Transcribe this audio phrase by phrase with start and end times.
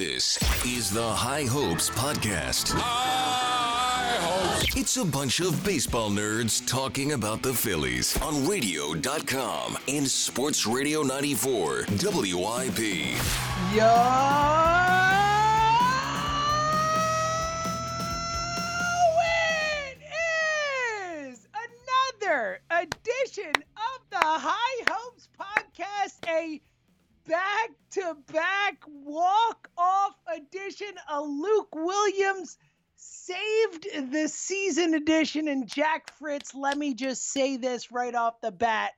[0.00, 2.72] This is the High Hopes Podcast.
[2.74, 4.74] High hopes.
[4.74, 11.02] It's a bunch of baseball nerds talking about the Phillies on radio.com and Sports Radio
[11.02, 12.78] 94 WIP.
[13.74, 13.90] Yo!
[19.20, 19.98] It
[21.28, 21.46] is
[22.24, 26.58] another edition of the High Hopes Podcast, a
[27.26, 32.58] back to back walk off edition, a Luke Williams
[32.96, 35.48] saved the season edition.
[35.48, 38.92] And Jack Fritz, let me just say this right off the bat.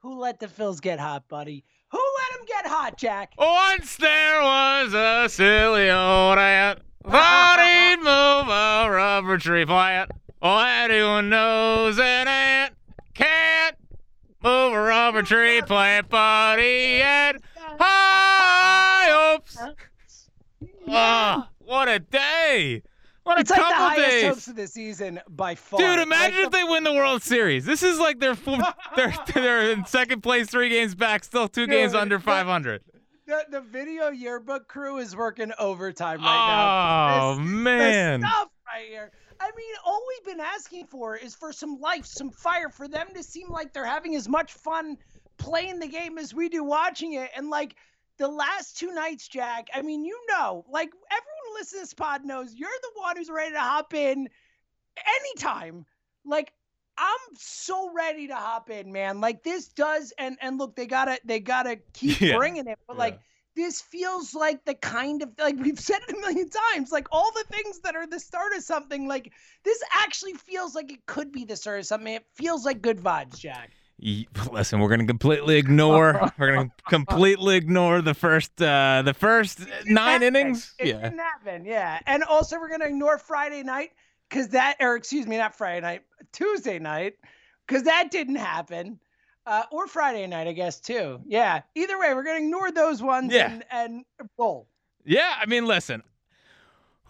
[0.00, 1.64] Who let the Phils get hot, buddy?
[1.90, 3.32] Who let them get hot, Jack?
[3.38, 6.80] Once there was a silly old ant.
[7.04, 10.10] Thought he'd move a rubber tree plant.
[10.42, 12.74] Well, anyone knows an ant
[13.20, 13.76] can't
[14.42, 16.06] move a rubber tree plant,
[16.58, 17.42] he had
[17.80, 19.56] high hopes.
[20.88, 22.82] Ah, what a day!
[23.22, 24.24] What a It's like the couple highest days.
[24.28, 25.78] hopes of the season by far.
[25.78, 27.64] Dude, Like imagine the if they win the World Series.
[27.64, 28.58] This is like their full,
[28.96, 32.82] they're they're in second place, three games back, still two games under 500.
[33.26, 37.30] the, the video yearbook crew is working overtime right now.
[37.32, 38.20] Oh man.
[38.22, 39.10] Stuff right here.
[39.38, 43.08] I mean, all we've been asking for is for some life, some fire, for them
[43.14, 44.98] to seem like they're having as much fun
[45.40, 47.30] playing the game as we do watching it.
[47.36, 47.74] And like
[48.18, 52.24] the last two nights, Jack, I mean, you know, like everyone listening to this pod
[52.24, 54.28] knows you're the one who's ready to hop in
[55.24, 55.84] anytime.
[56.24, 56.52] Like
[56.96, 59.20] I'm so ready to hop in, man.
[59.20, 62.36] Like this does, and and look, they gotta they gotta keep Yeah.
[62.36, 63.18] bringing it, but like
[63.56, 67.30] this feels like the kind of like we've said it a million times like all
[67.32, 69.32] the things that are the start of something like
[69.64, 72.98] this actually feels like it could be the start of something it feels like good
[72.98, 73.72] vibes jack
[74.52, 76.32] Listen, we're gonna completely ignore.
[76.38, 80.74] we're gonna completely ignore the first, uh the first nine innings.
[80.78, 81.00] it Yeah.
[81.02, 83.90] didn't happen yeah and also we're gonna ignore friday night
[84.28, 87.14] because that or excuse me not friday night tuesday night
[87.66, 88.98] because that didn't happen
[89.46, 93.32] uh, or friday night i guess too yeah either way we're gonna ignore those ones
[93.32, 93.50] Yeah.
[93.52, 94.04] and and
[94.38, 94.66] roll
[95.04, 95.34] Yeah.
[95.40, 96.02] I mean, listen.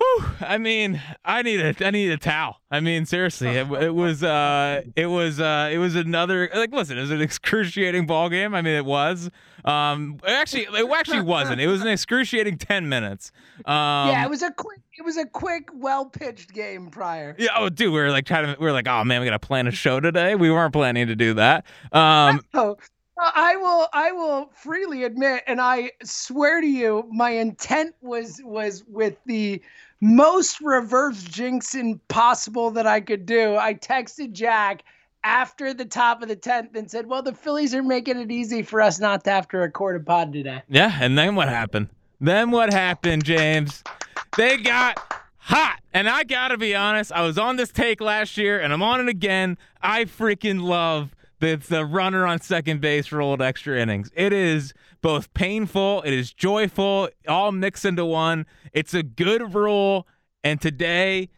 [0.01, 2.57] Whew, I mean, I need a, I need a towel.
[2.71, 6.49] I mean, seriously, it, it was, uh, it was, uh, it was another.
[6.55, 8.55] Like, listen, it was an excruciating ball game.
[8.55, 9.31] I mean, it was.
[9.65, 11.61] Um, it actually, it actually wasn't.
[11.61, 13.31] It was an excruciating ten minutes.
[13.67, 17.51] Um, yeah it was a quick it was a quick well pitched game prior Yeah,
[17.57, 19.47] oh, dude, we were like trying to, we were like, oh man, we got to
[19.47, 20.35] plan a show today.
[20.35, 21.67] We weren't planning to do that.
[21.93, 22.41] Um,
[23.23, 28.83] I will I will freely admit and I swear to you my intent was was
[28.87, 29.61] with the
[30.01, 33.57] most reverse jinxing possible that I could do.
[33.57, 34.83] I texted Jack
[35.23, 38.63] after the top of the 10th and said, "Well, the Phillies are making it easy
[38.63, 41.89] for us not to have to record a pod today." yeah, and then what happened?
[42.21, 43.83] Then what happened, James?
[44.37, 44.99] They got
[45.39, 45.81] hot.
[45.93, 48.83] And I got to be honest, I was on this take last year and I'm
[48.83, 49.59] on it again.
[49.83, 54.11] I freaking love the, runner on second base rolled extra innings.
[54.15, 58.47] It is both painful, it is joyful, all mixed into one.
[58.73, 60.07] It's a good rule.
[60.45, 61.29] And today,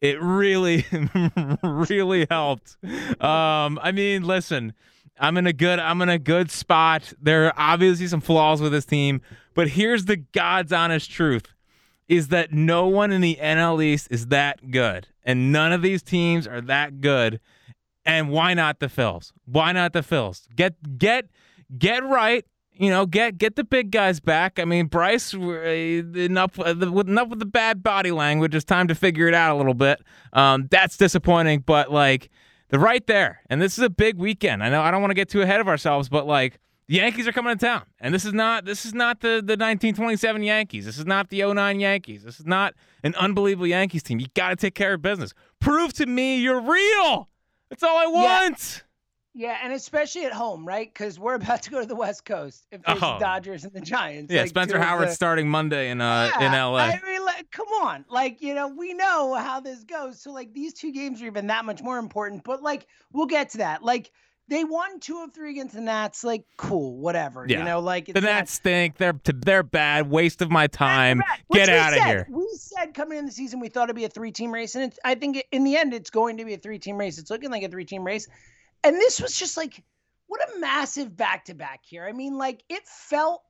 [0.00, 0.84] it really,
[1.62, 2.76] really helped.
[3.20, 4.74] Um, I mean, listen,
[5.18, 7.12] I'm in a good, I'm in a good spot.
[7.20, 9.22] There are obviously some flaws with this team,
[9.54, 11.54] but here's the God's honest truth:
[12.08, 16.02] is that no one in the NL East is that good, and none of these
[16.02, 17.40] teams are that good.
[18.06, 19.32] And why not the Phils?
[19.46, 20.46] Why not the Phils?
[20.54, 21.28] Get get
[21.78, 22.44] get right.
[22.72, 24.58] You know, get get the big guys back.
[24.58, 28.54] I mean, Bryce, uh, enough uh, with enough with the bad body language.
[28.54, 30.02] It's time to figure it out a little bit.
[30.32, 32.30] Um, that's disappointing, but like
[32.68, 34.62] they're right there, and this is a big weekend.
[34.62, 37.26] I know I don't want to get too ahead of ourselves, but like the Yankees
[37.26, 40.84] are coming to town, and this is not this is not the the 1927 Yankees.
[40.84, 42.24] This is not the 09 Yankees.
[42.24, 44.18] This is not an unbelievable Yankees team.
[44.18, 45.32] You got to take care of business.
[45.60, 47.28] Prove to me you're real.
[47.74, 48.84] That's all I want.
[49.36, 50.88] Yeah, and especially at home, right?
[50.92, 53.14] Because we're about to go to the West Coast if there's Oh.
[53.14, 54.32] the Dodgers and the Giants.
[54.32, 56.76] Yeah, like, Spencer Howard's the- starting Monday in uh in LA.
[56.78, 60.20] I mean, like, come on, like you know, we know how this goes.
[60.22, 62.44] So like these two games are even that much more important.
[62.44, 63.82] But like we'll get to that.
[63.82, 64.12] Like
[64.48, 66.22] they won two of three against the Nats.
[66.22, 67.46] Like cool, whatever.
[67.48, 67.58] Yeah.
[67.60, 68.98] You know, like the Nats stink.
[68.98, 70.10] They're they're bad.
[70.10, 71.22] Waste of my time.
[71.52, 72.06] Get out of said.
[72.06, 72.28] here.
[72.30, 74.98] We said coming in the season we thought it'd be a three-team race, and it's,
[75.04, 77.18] I think in the end it's going to be a three-team race.
[77.18, 78.28] It's looking like a three-team race,
[78.82, 79.82] and this was just like
[80.26, 82.04] what a massive back-to-back here.
[82.04, 83.42] I mean, like it felt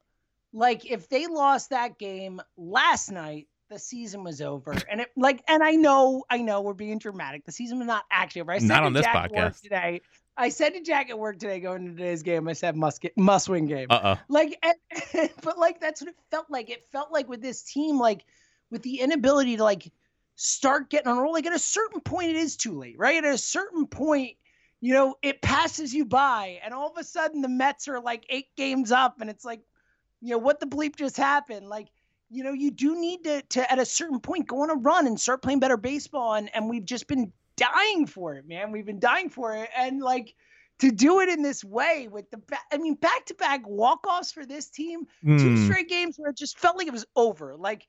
[0.53, 4.75] like if they lost that game last night, the season was over.
[4.89, 7.45] And it like, and I know, I know we're being dramatic.
[7.45, 8.53] The season was not actually over.
[8.53, 9.63] I said Not to on this Jack podcast.
[9.63, 10.01] today.
[10.37, 13.17] I said to Jack at work today, going into today's game, I said must get,
[13.17, 13.87] must win game.
[13.91, 14.21] Uh oh.
[14.29, 16.71] Like, and, but like that's what it felt like.
[16.71, 18.25] It felt like with this team, like
[18.71, 19.93] with the inability to like
[20.37, 21.33] start getting on a roll.
[21.33, 23.23] Like at a certain point, it is too late, right?
[23.23, 24.37] At a certain point,
[24.81, 28.27] you know, it passes you by, and all of a sudden the Mets are like
[28.29, 29.61] eight games up, and it's like,
[30.21, 31.69] you know, what the bleep just happened?
[31.69, 31.89] Like,
[32.29, 35.07] you know, you do need to to at a certain point go on a run
[35.07, 38.73] and start playing better baseball, and and we've just been dying for it, man.
[38.73, 40.35] We've been dying for it, and like
[40.81, 44.07] to do it in this way with the ba- I mean back to back walk
[44.07, 45.65] offs for this team, two Hmm.
[45.67, 47.57] straight games where it just felt like it was over.
[47.57, 47.87] Like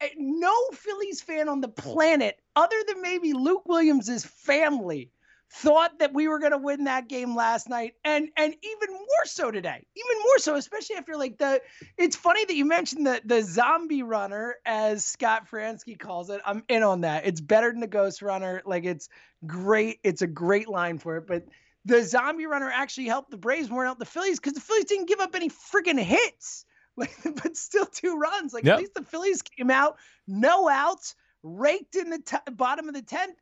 [0.00, 5.10] eh, no Phillies fan on the planet, other than maybe Luke Williams' family,
[5.54, 9.24] thought that we were going to win that game last night, and and even more
[9.24, 11.60] so today, even more so, especially after like the.
[11.96, 16.40] It's funny that you mentioned the the zombie runner, as Scott Franzke calls it.
[16.44, 17.26] I'm in on that.
[17.26, 18.62] It's better than the ghost runner.
[18.64, 19.08] Like it's
[19.46, 20.00] great.
[20.02, 21.44] It's a great line for it, but.
[21.86, 24.86] The zombie runner actually helped the Braves more than helped the Phillies because the Phillies
[24.86, 26.64] didn't give up any freaking hits,
[26.96, 28.54] like, but still two runs.
[28.54, 28.72] Like Yep.
[28.72, 33.02] at least the Phillies came out, no outs, raked in the t- bottom of the
[33.02, 33.36] tenth.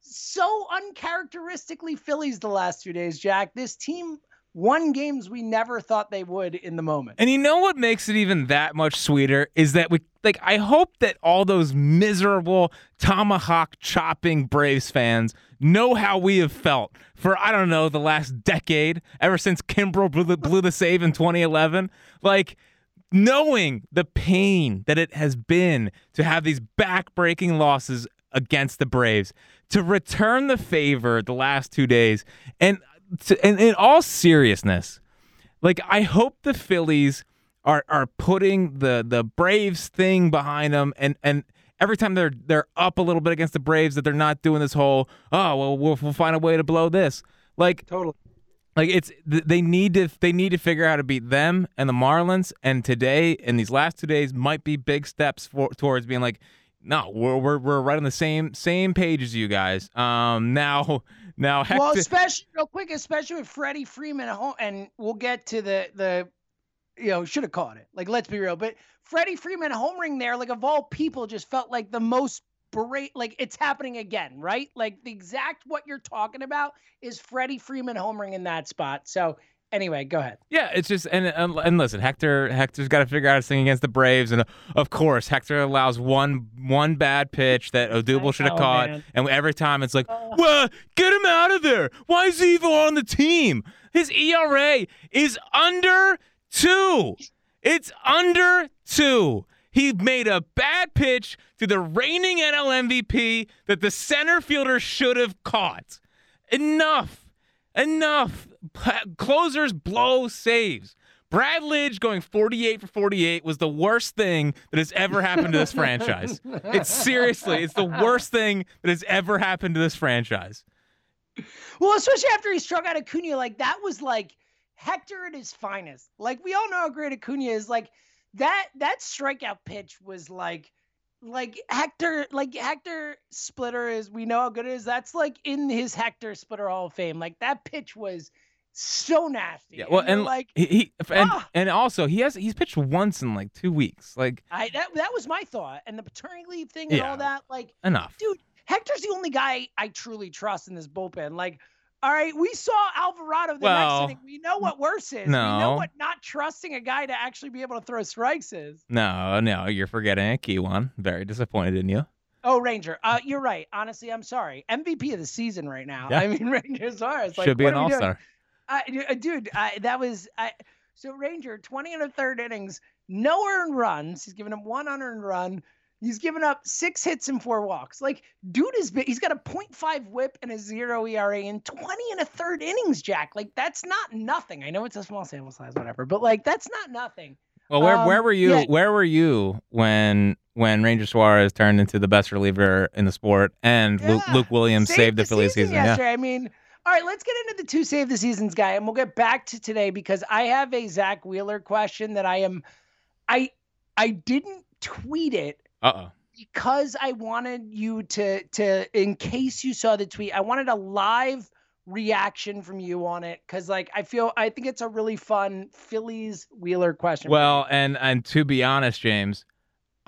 [0.00, 3.52] So uncharacteristically Phillies the last two days, Jack.
[3.54, 4.18] This team
[4.54, 7.16] won games we never thought they would in the moment.
[7.20, 10.56] And you know what makes it even that much sweeter is that we like I
[10.56, 17.38] hope that all those miserable tomahawk chopping Braves fans know how we have felt for
[17.38, 21.12] I don't know the last decade ever since Kimbrel blew the, blew the save in
[21.12, 21.90] 2011
[22.22, 22.56] like
[23.10, 29.32] knowing the pain that it has been to have these back-breaking losses against the Braves
[29.70, 32.24] to return the favor the last 2 days.
[32.60, 32.78] And
[33.26, 35.00] to, and in all seriousness
[35.62, 37.24] like I hope the Phillies
[37.64, 41.44] are are putting the the Braves thing behind them and and
[41.80, 44.60] every time they're they're up a little bit against the Braves that they're not doing
[44.60, 47.22] this whole oh well we'll, we'll find a way to blow this.
[47.56, 48.14] Like Totally.
[48.76, 51.88] like it's they need to they need to figure out how to beat them and
[51.88, 52.52] the Marlins.
[52.62, 56.40] And today and these last two days might be big steps for towards being like
[56.82, 61.02] no we're we're, we're right on the same same page as you guys um now
[61.38, 65.46] now heck Well, especially real quick, especially with Freddie Freeman at home, and we'll get
[65.46, 66.28] to the the,
[66.98, 67.86] you know, should have caught it.
[67.94, 71.70] Like, let's be real, but Freddie Freeman homering there, like of all people, just felt
[71.70, 72.42] like the most
[72.72, 73.12] berate.
[73.14, 74.68] Like it's happening again, right?
[74.74, 79.08] Like the exact what you're talking about is Freddie Freeman homering in that spot.
[79.08, 79.38] So
[79.72, 80.38] anyway, go ahead.
[80.50, 83.60] Yeah, it's just and and, and listen, Hector Hector's got to figure out his thing
[83.60, 84.44] against the Braves, and
[84.76, 89.04] of course Hector allows one one bad pitch that Odubel should have caught, man.
[89.14, 91.90] and every time it's like, well, get him out of there.
[92.06, 93.62] Why is he even on the team?
[93.92, 96.18] His ERA is under
[96.50, 97.16] two.
[97.62, 99.44] It's under two.
[99.70, 105.16] He made a bad pitch to the reigning NL MVP that the center fielder should
[105.16, 106.00] have caught.
[106.50, 107.26] Enough.
[107.74, 108.47] Enough.
[109.18, 110.96] Closers blow saves.
[111.30, 115.58] Brad Lidge going 48 for 48 was the worst thing that has ever happened to
[115.58, 116.40] this franchise.
[116.44, 120.64] It's seriously, it's the worst thing that has ever happened to this franchise.
[121.80, 124.34] Well, especially after he struck out Acuna, like that was like
[124.74, 126.08] Hector at his finest.
[126.18, 127.68] Like we all know how great Acuna is.
[127.68, 127.90] Like
[128.34, 130.72] that that strikeout pitch was like
[131.22, 134.84] like Hector like Hector Splitter is we know how good it is.
[134.84, 137.18] That's like in his Hector Splitter Hall of Fame.
[137.18, 138.30] Like that pitch was
[138.80, 139.76] so nasty.
[139.78, 141.48] Yeah, well, you're and like he, he and, Ah.
[141.54, 144.16] and also he has he's pitched once in like two weeks.
[144.16, 145.82] Like I that that was my thought.
[145.86, 147.10] And the paternity leave thing and Yeah.
[147.10, 148.16] all that, like enough.
[148.18, 151.36] dude, Hector's the only guy I truly trust in this bullpen.
[151.36, 151.58] Like,
[152.02, 154.24] all right, we saw Alvarado the Well, next inning.
[154.24, 155.26] We know what worse is.
[155.26, 155.74] We know no.
[155.76, 158.84] what not trusting a guy to actually be able to throw strikes is.
[158.88, 160.92] No, no, you're forgetting a key one.
[160.98, 162.06] Very disappointed in you.
[162.44, 163.66] Oh, Ranger, uh, you're right.
[163.72, 164.64] Honestly, I'm sorry.
[164.70, 166.06] MVP of the season right now.
[166.10, 166.20] Yeah.
[166.20, 167.24] I mean, Rangers are.
[167.24, 168.18] It's like, Should be an all star.
[168.68, 170.52] I, uh, dude, I, that was I.
[170.94, 174.24] So Ranger, 20 and a third innings, no earned runs.
[174.24, 175.62] He's given up one unearned run.
[176.00, 178.00] He's given up six hits and four walks.
[178.00, 178.92] Like, dude is.
[179.06, 183.02] He's got a 0.5 whip and a zero ERA in 20 and a third innings,
[183.02, 183.32] Jack.
[183.34, 184.62] Like, that's not nothing.
[184.64, 187.36] I know it's a small sample size, whatever, but like, that's not nothing.
[187.70, 188.50] Well, where where Um, were you?
[188.50, 188.64] yeah.
[188.66, 193.52] Where were you when when Ranger Suarez turned into the best reliever in the sport
[193.62, 194.34] and Luke, Yeah.
[194.34, 195.98] Luke Williams saved, the, Phillies season season?
[195.98, 196.08] Yeah.
[196.10, 196.50] I mean,
[196.88, 199.44] all right, let's get into the two save the seasons guy, and we'll get back
[199.44, 202.62] to today because I have a Zack Wheeler question that I am,
[203.28, 203.50] I,
[203.98, 206.10] I didn't tweet it Uh oh.
[206.34, 210.76] because I wanted you to to in case you saw the tweet, I wanted a
[210.76, 211.50] live
[211.84, 215.68] reaction from you on it because like I feel I think it's a really fun
[215.74, 217.30] Phillies Wheeler question.
[217.30, 219.44] Well, and and to be honest, James,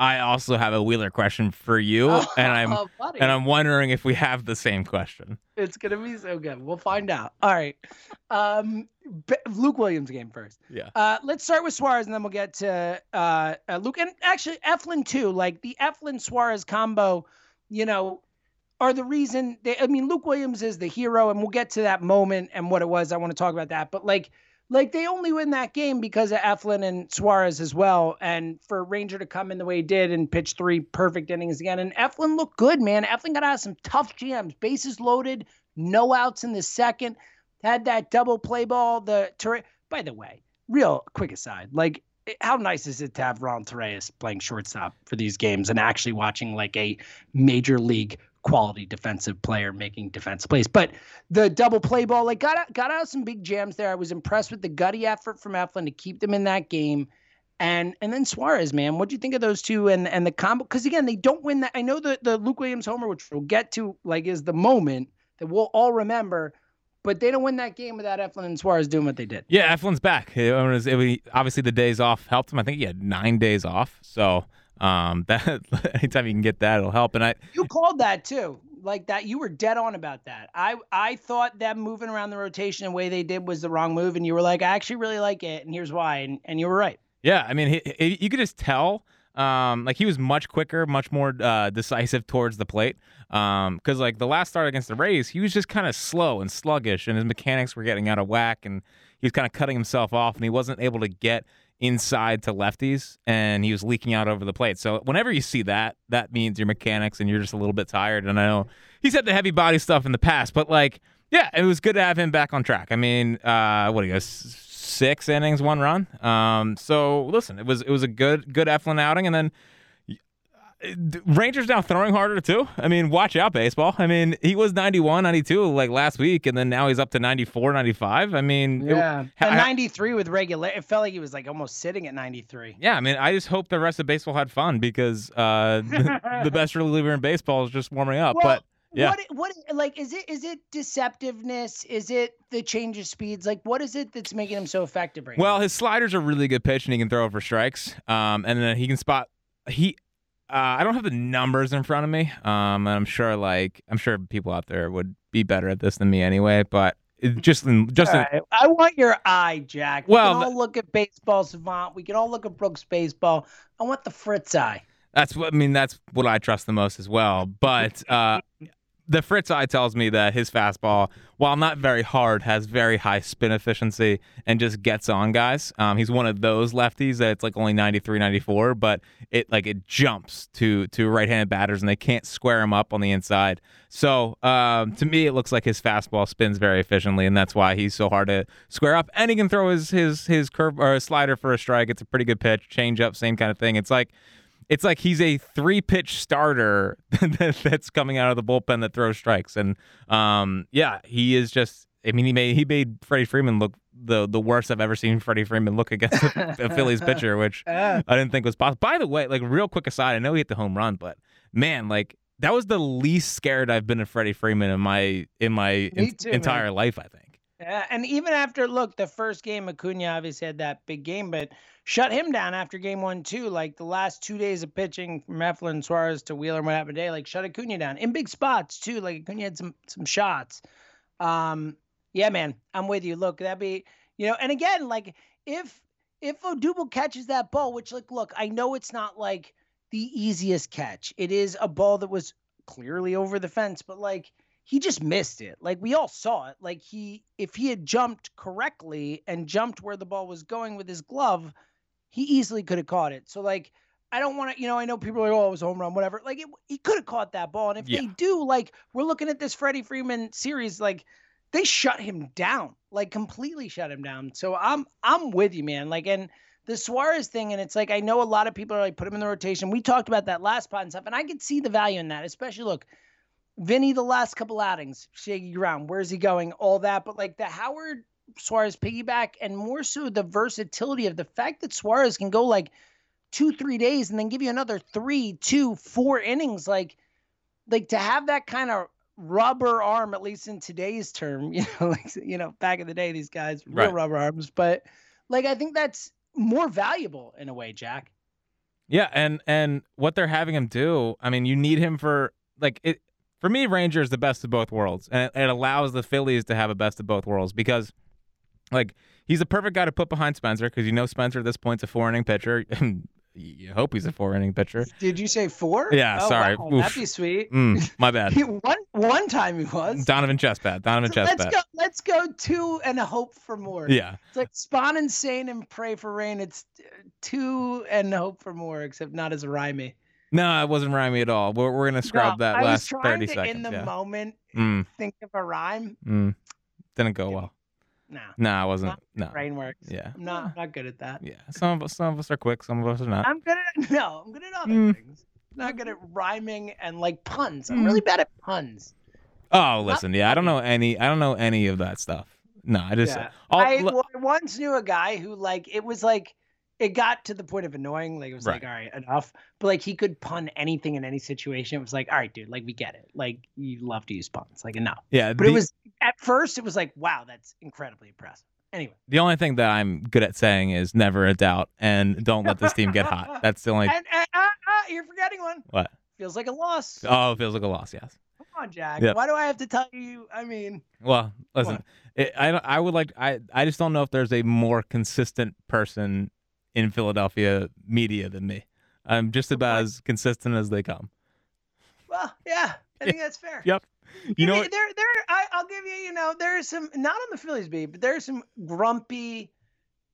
[0.00, 2.88] I also have a Wheeler question for you, and I'm Oh,
[3.20, 5.36] and I'm wondering if we have the same question.
[5.58, 6.58] It's gonna be so good.
[6.58, 7.34] We'll find out.
[7.42, 7.76] All right.
[8.30, 8.88] Um,
[9.26, 10.58] B- Luke Williams game first.
[10.70, 10.88] Yeah.
[10.94, 14.56] Uh, let's start with Suarez, and then we'll get to uh, uh, Luke, and actually
[14.66, 15.30] Eflin too.
[15.32, 17.26] Like the Eflin Suarez combo,
[17.68, 18.22] you know,
[18.80, 19.58] are the reason.
[19.62, 22.70] They, I mean, Luke Williams is the hero, and we'll get to that moment and
[22.70, 23.12] what it was.
[23.12, 24.30] I want to talk about that, but like.
[24.72, 28.84] Like they only win that game because of Eflin and Suarez as well, and for
[28.84, 31.80] Ranger to come in the way he did and pitch three perfect innings again.
[31.80, 33.02] And Eflin looked good, man.
[33.02, 37.16] Eflin got out of some tough jams, bases loaded, no outs in the second,
[37.64, 39.00] had that double play ball.
[39.00, 43.22] The Torre- by the way, real quick aside, like eh, how nice is it to
[43.22, 46.96] have Ron Torres playing shortstop for these games and actually watching like a
[47.34, 50.66] major league quality defensive player making defensive plays.
[50.66, 50.92] But
[51.30, 53.90] the double play ball, like got out, got out some big jams there.
[53.90, 57.08] I was impressed with the gutty effort from Eflin to keep them in that game.
[57.58, 60.32] And and then Suarez, man, what do you think of those two and and the
[60.32, 60.64] combo?
[60.64, 61.72] Because again, they don't win that.
[61.74, 65.10] I know the the Luke Williams homer, which we'll get to, like is the moment
[65.38, 66.54] that we'll all remember.
[67.02, 69.46] But they don't win that game without Eflin and Suarez doing what they did.
[69.48, 70.36] Yeah, Eflin's back.
[70.36, 72.58] It was, it was- obviously the days off helped him.
[72.58, 74.44] I think he had nine days off, so
[74.80, 75.62] um, that
[75.94, 77.14] anytime you can get that, it'll help.
[77.14, 78.60] And I You called that too.
[78.82, 80.50] Like that, you were dead on about that.
[80.54, 83.94] I I thought them moving around the rotation the way they did was the wrong
[83.94, 86.58] move, and you were like, I actually really like it, and here's why, and, and
[86.58, 86.98] you were right.
[87.22, 89.04] Yeah, I mean, he, he, you could just tell.
[89.34, 92.96] Um, like he was much quicker, much more uh, decisive towards the plate.
[93.30, 96.40] Um, because like the last start against the Rays, he was just kind of slow
[96.40, 98.82] and sluggish, and his mechanics were getting out of whack, and
[99.20, 101.44] he was kind of cutting himself off, and he wasn't able to get
[101.80, 104.78] inside to lefties, and he was leaking out over the plate.
[104.78, 107.88] So whenever you see that, that means your mechanics and you're just a little bit
[107.88, 108.26] tired.
[108.26, 108.66] And I know
[109.00, 111.94] he's had the heavy body stuff in the past, but like, yeah, it was good
[111.94, 112.88] to have him back on track.
[112.90, 114.24] I mean, uh, what do you guys?
[114.24, 116.06] Six innings, one run.
[116.20, 119.52] Um, so listen, it was it was a good good Eflin outing, and then
[121.26, 122.66] Rangers now throwing harder too.
[122.78, 123.94] I mean, watch out, baseball.
[123.98, 127.18] I mean, he was 91, 92 like last week, and then now he's up to
[127.18, 128.34] 94, 95.
[128.34, 130.68] I mean, Yeah, and 93 with regular.
[130.68, 132.76] It felt like he was like almost sitting at 93.
[132.80, 132.96] yeah.
[132.96, 136.50] I mean, I just hope the rest of baseball had fun because uh, the, the
[136.50, 138.36] best reliever in baseball is just warming up.
[138.36, 141.84] Well, but yeah, What what like is it is it deceptiveness?
[141.86, 143.46] Is it the change of speeds?
[143.46, 145.62] Like what is it that's making him so effective right Well, now?
[145.62, 147.94] his slider's a really good pitch, and he can throw it for strikes.
[148.08, 149.28] Um, and then he can spot.
[149.68, 149.96] He,
[150.52, 152.32] uh, I don't have the numbers in front of me.
[152.44, 155.98] Um, and I'm sure, like, I'm sure people out there would be better at this
[155.98, 156.64] than me anyway.
[156.68, 160.08] But it just, in, just, in, right, I want your eye, Jack.
[160.08, 161.94] We Well, can all look at baseball savant.
[161.94, 163.46] We can all look at Brooks baseball.
[163.78, 164.82] I want the Fritz eye.
[165.14, 165.72] that's what I mean.
[165.72, 167.46] That's what I trust the most as well.
[167.46, 168.40] But uh,
[169.10, 173.18] the Fritz eye tells me that his fastball, while not very hard, has very high
[173.18, 175.72] spin efficiency and just gets on guys.
[175.78, 179.00] Um, he's one of those lefties that it's like only 93, 94, but
[179.32, 183.00] it like it jumps to to right-handed batters and they can't square him up on
[183.00, 183.60] the inside.
[183.88, 187.74] So um, to me, it looks like his fastball spins very efficiently, and that's why
[187.74, 189.10] he's so hard to square up.
[189.14, 191.90] And he can throw his his his curve or his slider for a strike.
[191.90, 193.74] It's a pretty good pitch, change up, same kind of thing.
[193.74, 194.10] It's like
[194.70, 199.18] it's like he's a three pitch starter that's coming out of the bullpen that throws
[199.18, 199.56] strikes.
[199.56, 199.76] And
[200.08, 201.86] um, yeah, he is just.
[202.06, 205.20] I mean, he made he made Freddie Freeman look the the worst I've ever seen
[205.20, 208.78] Freddie Freeman look against a, a Phillies pitcher, which I didn't think was possible.
[208.80, 211.18] By the way, like real quick aside, I know he hit the home run, but
[211.52, 215.52] man, like that was the least scared I've been of Freddie Freeman in my in
[215.52, 216.36] my en- too, man.
[216.36, 216.98] entire life.
[216.98, 217.40] I think.
[217.60, 221.50] Yeah, and even after look, the first game Acuna obviously had that big game, but
[221.90, 223.50] shut him down after game one too.
[223.50, 227.10] Like the last two days of pitching from Eflin Suarez to Wheeler what happened today,
[227.10, 229.00] like shut Acuna down in big spots too.
[229.00, 230.62] Like Acuna had some some shots.
[231.18, 231.76] Um,
[232.12, 233.16] yeah, man, I'm with you.
[233.16, 233.84] Look, that'd be
[234.16, 235.16] you know, and again, like
[235.46, 235.82] if
[236.20, 239.52] if Odubel catches that ball, which like look, I know it's not like
[239.90, 241.12] the easiest catch.
[241.16, 242.34] It is a ball that was
[242.66, 244.30] clearly over the fence, but like
[244.62, 245.58] he just missed it.
[245.60, 246.56] Like we all saw it.
[246.60, 250.86] Like he if he had jumped correctly and jumped where the ball was going with
[250.86, 251.52] his glove,
[252.10, 253.28] he easily could have caught it.
[253.30, 253.72] So like
[254.12, 255.66] I don't want to, you know, I know people are like, oh, it was a
[255.66, 256.20] home run, whatever.
[256.24, 257.70] Like it, he could have caught that ball.
[257.70, 258.00] And if Yeah.
[258.00, 261.04] they do, like we're looking at this Freddie Freeman series, like
[261.52, 264.32] they shut him down, like completely shut him down.
[264.34, 265.88] So I'm I'm with you, man.
[265.88, 266.28] Like and
[266.66, 269.08] the Suarez thing, and it's like I know a lot of people are like put
[269.08, 269.70] him in the rotation.
[269.70, 272.08] We talked about that last pod and stuff, and I could see the value in
[272.08, 272.86] that, especially look.
[273.58, 275.90] Vinny, the last couple outings, shaky ground.
[275.90, 276.52] Where's he going?
[276.52, 278.04] All that, but like the Howard
[278.38, 282.70] Suarez piggyback, and more so the versatility of the fact that Suarez can go like
[283.30, 286.66] two, three days and then give you another three, two, four innings.
[286.66, 286.96] Like,
[287.68, 291.88] like to have that kind of rubber arm, at least in today's term, you know,
[291.88, 293.92] like you know, back in the day, these guys real Right.
[293.94, 294.82] rubber arms, but
[295.28, 298.10] like I think that's more valuable in a way, Jack.
[298.88, 302.80] Yeah, and and what they're having him do, I mean, you need him for like
[302.82, 303.00] it.
[303.40, 306.44] For me, Ranger is the best of both worlds, and it, it allows the Phillies
[306.46, 307.92] to have a best of both worlds because,
[308.72, 308.94] like,
[309.26, 311.82] he's the perfect guy to put behind Spencer because you know Spencer at this point's
[311.82, 312.64] a four inning pitcher.
[313.34, 314.84] you hope he's a four inning pitcher.
[314.98, 315.88] Did you say four?
[315.92, 316.56] Yeah, Oh, sorry.
[316.56, 317.52] wow, That'd be sweet.
[317.52, 318.34] Mm, my bad.
[318.36, 320.04] One one time he was.
[320.04, 320.82] Donovan Chestpat.
[320.82, 321.60] Donovan So let's go.
[321.74, 323.88] Let's go two and hope for more.
[323.88, 324.16] Yeah.
[324.28, 326.40] It's like Spahn and Sain and pray for rain.
[326.40, 326.82] It's uh,
[327.22, 329.94] two and hope for more, except not as rhymey.
[330.32, 331.52] No, it wasn't rhymey at all.
[331.52, 333.56] We're, we're gonna scrub No, that I was last trying thirty to, seconds.
[333.56, 333.84] in the yeah.
[333.84, 335.96] moment, Mm, think of a rhyme.
[336.06, 336.34] mm.
[336.96, 337.52] Didn't go well.
[338.10, 338.98] No, No, I wasn't.
[339.14, 339.26] No.
[339.28, 339.86] brain works.
[339.88, 340.10] Yeah.
[340.14, 341.20] I'm not, I'm not good at that.
[341.22, 341.34] Yeah.
[341.50, 342.62] Some of us, some of us are quick.
[342.64, 343.26] Some of us are not.
[343.26, 344.22] I'm good at no.
[344.26, 344.94] I'm good at other Mm.
[344.94, 345.24] things.
[345.54, 347.70] Not good at rhyming and like puns.
[347.70, 347.86] I'm Mm.
[347.86, 348.94] really bad at puns.
[349.52, 350.12] Oh, listen.
[350.14, 350.98] Yeah, I don't know any.
[350.98, 352.26] I don't know any of that stuff.
[352.64, 353.16] No, I just.
[353.16, 353.30] Yeah.
[353.50, 356.34] all- I, l- well, I once knew a guy who like it was like
[356.80, 358.18] it got to the point of annoying.
[358.18, 359.32] Like it was like, all right, enough.
[359.58, 361.76] But like he could pun anything in any situation.
[361.76, 363.10] It was like, all right, dude, like we get it.
[363.14, 364.62] Like you love to use puns.
[364.64, 365.04] Like enough.
[365.10, 365.34] yeah.
[365.34, 368.46] But the, it was at first it was like, wow, that's incredibly impressive.
[368.72, 368.94] Anyway.
[369.08, 372.60] the only thing that I'm good at saying is never a doubt and don't let
[372.60, 373.40] this team get hot.
[373.42, 373.88] That's the only.
[373.88, 374.48] and, and uh, uh,
[374.88, 375.64] you're forgetting one.
[375.70, 375.90] What?
[376.18, 377.04] Feels like a loss.
[377.04, 377.92] Oh, it feels like a loss.
[377.92, 378.16] Yes.
[378.38, 379.02] Come on, Jack.
[379.02, 379.16] Yep.
[379.16, 380.28] Why do I have to tell you?
[380.32, 381.82] I mean, Well, listen.
[382.14, 383.12] It, I I would like.
[383.16, 386.30] I I just don't know if there's a more consistent person
[386.74, 388.64] in Philadelphia media than me.
[389.06, 391.10] I'm just about as consistent as they come.
[392.08, 393.62] well, yeah, I think that's fair.
[393.64, 393.84] Yep.
[394.26, 394.60] You Give know.
[394.62, 395.06] me- there, there.
[395.28, 395.92] I, I'll give you.
[395.92, 399.50] You know, there's some not on the Phillies beat, but there's some grumpy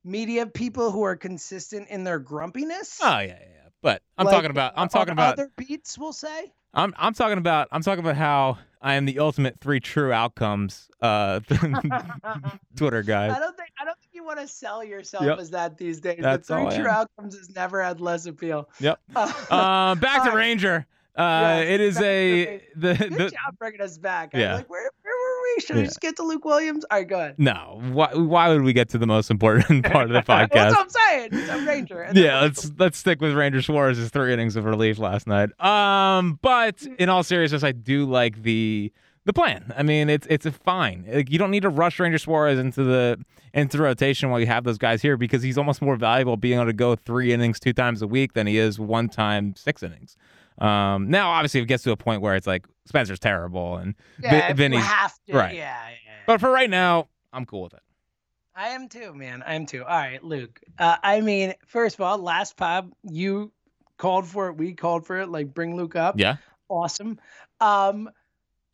[0.05, 2.99] media people who are consistent in their grumpiness.
[3.03, 3.35] Oh yeah, yeah.
[3.41, 3.69] yeah.
[3.83, 4.75] But I'm Like, talking about.
[4.77, 5.35] I'm talking about.
[5.35, 5.99] other beats.
[5.99, 6.53] We'll say.
[6.75, 10.89] I'm I'm talking about I'm talking about how I am the ultimate three true outcomes
[11.01, 11.41] uh
[12.77, 13.35] Twitter guy.
[13.35, 13.66] I don't think
[14.27, 15.39] want to sell yourself Yep.
[15.39, 16.19] as that these days.
[16.21, 18.69] That's the three true outcomes has never had less appeal.
[18.81, 18.99] Yep.
[19.17, 20.87] Uh, back to Ranger.
[21.17, 24.31] Uh Yes, it is a the, Good the job bringing us back.
[24.35, 24.55] I Yeah.
[24.57, 25.63] like, where, where were we?
[25.63, 26.85] Should we just get to Luke Williams?
[26.91, 27.37] All right, go ahead.
[27.39, 27.81] no.
[27.93, 30.51] Why why would we get to the most important part of the podcast?
[30.53, 31.29] That's what I'm saying.
[31.33, 32.11] It's a Ranger.
[32.15, 35.59] yeah, let's let's stick with Ranger Suarez's three innings of relief last night.
[35.65, 38.93] Um, but in all seriousness, I do like the
[39.27, 39.73] the plan.
[39.77, 41.05] I mean, it's it's a fine.
[41.07, 43.19] Like, you don't need to rush Ranger Suarez into the
[43.53, 46.55] into the rotation while you have those guys here because he's almost more valuable being
[46.55, 49.83] able to go three innings two times a week than he is one time six
[49.83, 50.17] innings.
[50.59, 54.31] Um, now obviously it gets to a point where it's like Spencer's terrible and yeah,
[54.31, 55.35] Vi- if Vinny's- have to.
[55.37, 55.55] right.
[55.55, 55.95] Yeah, yeah.
[56.07, 56.13] yeah.
[56.27, 57.81] but for right now, I'm cool with it.
[58.55, 59.43] I am too, man.
[59.47, 59.83] I am too.
[59.83, 60.59] All right, Luke.
[60.79, 63.53] Uh, I mean, first of all, last pub you
[63.99, 64.57] called for it.
[64.57, 65.29] We called for it.
[65.29, 66.19] Like, bring Luke up.
[66.19, 66.37] Yeah.
[66.71, 67.21] Awesome.
[67.61, 68.09] Um,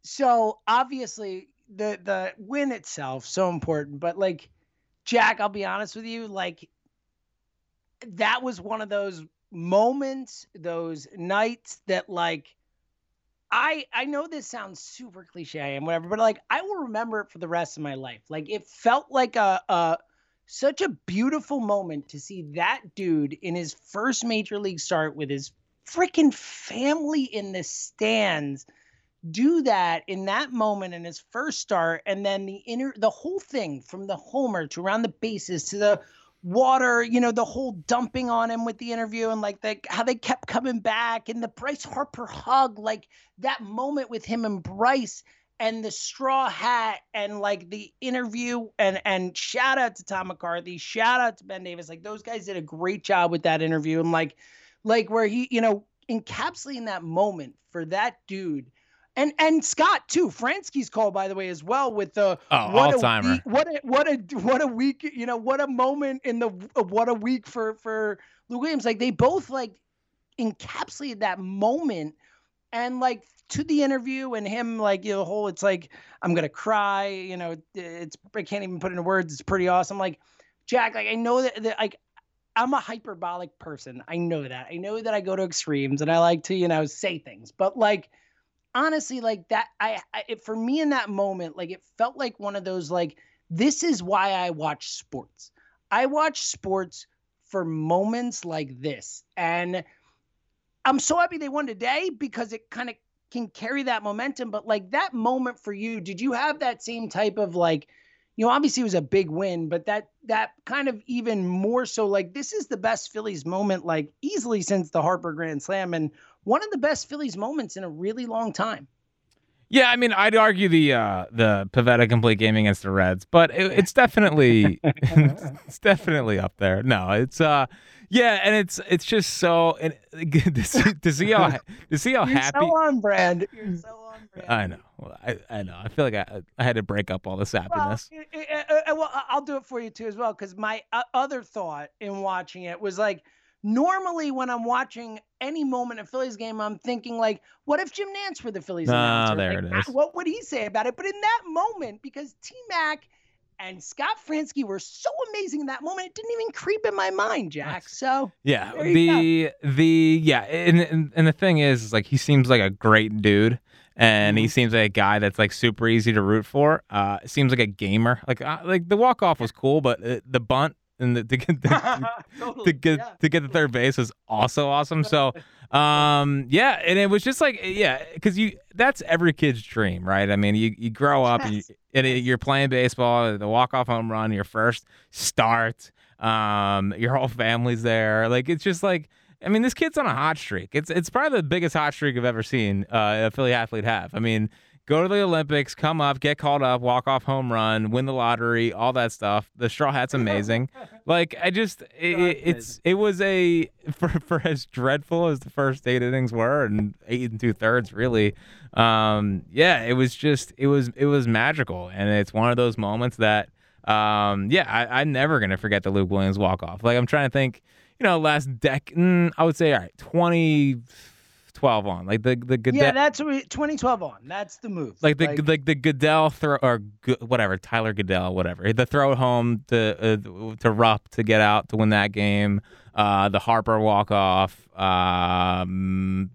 [0.02, 4.48] so obviously the the win itself so important, but like,
[5.04, 6.68] Jack, I'll be honest with you, like,
[8.08, 12.46] that was one of those moments, those nights that like.
[13.50, 17.30] I I know this sounds super cliche and whatever, but like I will remember it
[17.30, 18.22] for the rest of my life.
[18.28, 19.98] Like it felt like a a
[20.46, 25.28] such a beautiful moment to see that dude in his first major league start with
[25.30, 25.52] his
[25.86, 28.66] freaking family in the stands
[29.30, 33.38] do that in that moment in his first start and then the inner the whole
[33.38, 36.00] thing from the homer to around the bases to the
[36.42, 40.02] water you know the whole dumping on him with the interview and like the, how
[40.02, 43.06] they kept coming back and the bryce harper hug like
[43.38, 45.22] that moment with him and bryce
[45.60, 50.78] and the straw hat and like the interview and and shout out to tom mccarthy
[50.78, 54.00] shout out to ben davis like those guys did a great job with that interview
[54.00, 54.34] and like
[54.82, 58.68] like where he you know encapsulating that moment for that dude
[59.16, 60.30] and and Scott too.
[60.30, 63.30] Franzke's call, by the way, as well with the Oh, what a all-timer.
[63.32, 66.48] week, what a what a what a week, you know, what a moment in the
[66.48, 68.84] what a week for for Luke Williams.
[68.84, 69.80] Like they both like
[70.38, 72.14] encapsulated that moment
[72.72, 75.90] and like to the interview and him like you know the whole it's like
[76.22, 79.32] I'm gonna cry, you know, it's I can't even put into words.
[79.32, 79.98] It's pretty awesome.
[79.98, 80.20] Like
[80.66, 81.96] Jack, like I know that, that like
[82.56, 84.02] I'm a hyperbolic person.
[84.08, 84.68] I know that.
[84.70, 87.52] I know that I go to extremes and I like to, you know, say things.
[87.52, 88.08] But like
[88.74, 92.38] honestly, like that I, I it, for me in that moment, like it felt like
[92.38, 93.16] one of those like
[93.50, 95.50] this is why I watch sports.
[95.90, 97.06] I watch sports
[97.52, 99.22] for moments like this.
[99.36, 99.84] And
[100.86, 102.96] I'm so happy they won today because it kind of
[103.30, 104.50] can carry that momentum.
[104.50, 107.88] But like that moment for you, did you have that same type of like,
[108.36, 111.84] you know, obviously it was a big win, but that that kind of even more
[111.84, 115.92] so like this is the best Phillies moment, like easily since the Harper Grand Slam,
[115.92, 116.10] and
[116.44, 118.86] one of the best Phillies moments in a really long time.
[119.68, 123.50] Yeah, I mean, I'd argue the uh, the Pivetta complete game against the Reds, but
[123.52, 126.82] it, it's definitely it's definitely up there.
[126.82, 127.64] No, it's uh,
[128.10, 129.96] yeah, and it's it's just so and
[130.54, 131.58] to see, to see how
[131.90, 132.58] to see how You're happy.
[132.60, 133.46] so on brand.
[133.50, 134.50] You're so on brand.
[134.52, 134.82] I know.
[134.98, 135.80] Well, I, I know.
[135.82, 138.10] I feel like I I had to break up all this happiness.
[138.12, 140.82] i- i- uh, uh, well, I'll do it for you too as well because my
[140.92, 143.24] uh, other thought in watching it was like,
[143.62, 148.08] normally when I'm watching any moment of Phillies game, I'm thinking like, what if Jim
[148.08, 149.36] Nantz were the Phillies Ah, announcer?
[149.36, 149.92] there Like, it uh.
[149.92, 150.96] What would he say about it?
[150.96, 153.04] But in that moment, because T Mac
[153.58, 157.10] and Scott Franzke were so amazing in that moment, it didn't even creep in my
[157.10, 157.88] mind, Jack.
[157.88, 162.06] So Yeah, There you the the yeah, and, and and the thing is, is like
[162.06, 163.60] he seems like a great dude,
[163.96, 164.50] and he Mhm.
[164.50, 166.82] seems like a guy that's like super easy to root for.
[166.90, 168.20] Uh, seems like a gamer.
[168.26, 171.36] Like uh, like the walk off was cool, but uh, the bunt and the, to
[171.36, 172.10] get the,
[172.64, 173.08] to get yeah.
[173.20, 175.04] to get the third base was also awesome.
[175.04, 175.32] So,
[175.70, 180.30] um, yeah, and it was just like yeah, because you that's every kid's dream, right?
[180.30, 181.72] I mean, you you grow up and, you, Yes.
[181.94, 187.14] and it- you're playing baseball, the walk off home run, your first start, um, your
[187.16, 188.28] whole family's there.
[188.28, 189.08] Like it's just like.
[189.44, 190.68] I mean, this kid's on a hot streak.
[190.72, 194.14] It's it's probably the biggest hot streak I've ever seen uh, a Philly athlete have.
[194.14, 194.48] I mean,
[194.86, 198.12] go to the Olympics, come up, get called up, walk off home run, win the
[198.12, 199.50] lottery, all that stuff.
[199.56, 200.68] The straw hat's amazing.
[201.06, 205.50] like I just, it, it- it's it was a for for as dreadful as the
[205.50, 208.34] first eight innings were, and eight and two thirds really.
[208.74, 212.76] Um, yeah, it was just it was it was magical, and it's one of those
[212.78, 213.48] moments that.
[213.84, 216.84] Um, yeah, I, I'm never gonna forget the Luke Williams walk off.
[216.84, 217.62] Like I'm trying to think,
[217.98, 219.92] you know, last deck, mm, I would say, all right,
[221.62, 224.16] 2012 on, like the the Goeddel, yeah, that's what 2012 on.
[224.24, 224.96] That's the move.
[225.00, 229.64] like the like, the Goeddel throw or Go- whatever Tyler Goeddel, whatever the throw home
[229.68, 232.60] to uh, to Rupp to get out to win that game,
[232.94, 236.30] uh, the Harper walk off, um,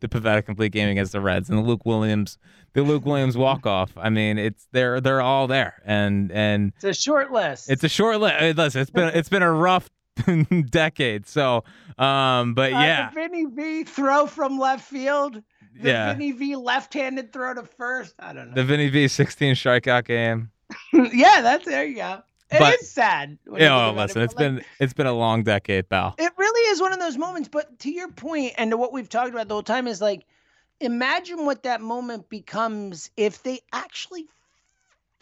[0.00, 2.36] the Pivetta complete game against the Reds, and the Luke Williams
[2.72, 3.92] the Luke Williams walk off.
[3.96, 7.70] I mean, it's they're they're all there, and and it's a short list.
[7.70, 8.56] it's a short list.
[8.56, 9.88] Listen, it's been it's been a rough
[10.70, 11.26] decade.
[11.26, 11.64] So,
[11.98, 15.42] um, but Uh, yeah, the Vinny V throw from left field.
[15.80, 16.12] The Yeah.
[16.12, 18.14] Vinny V left-handed throw to first.
[18.18, 18.54] I don't know.
[18.54, 20.50] the Vinny V 16 strikeout game.
[20.92, 22.22] yeah, that's there you go.
[22.50, 23.38] It is But- sad.
[23.44, 25.12] when you Yeah, well, think about listen, it, it's but, like, been it's been a
[25.12, 26.14] long decade, pal.
[26.18, 27.48] It really is one of those moments.
[27.48, 30.24] But to your point, and to what we've talked about the whole time, is like,
[30.80, 34.26] imagine what that moment becomes if they actually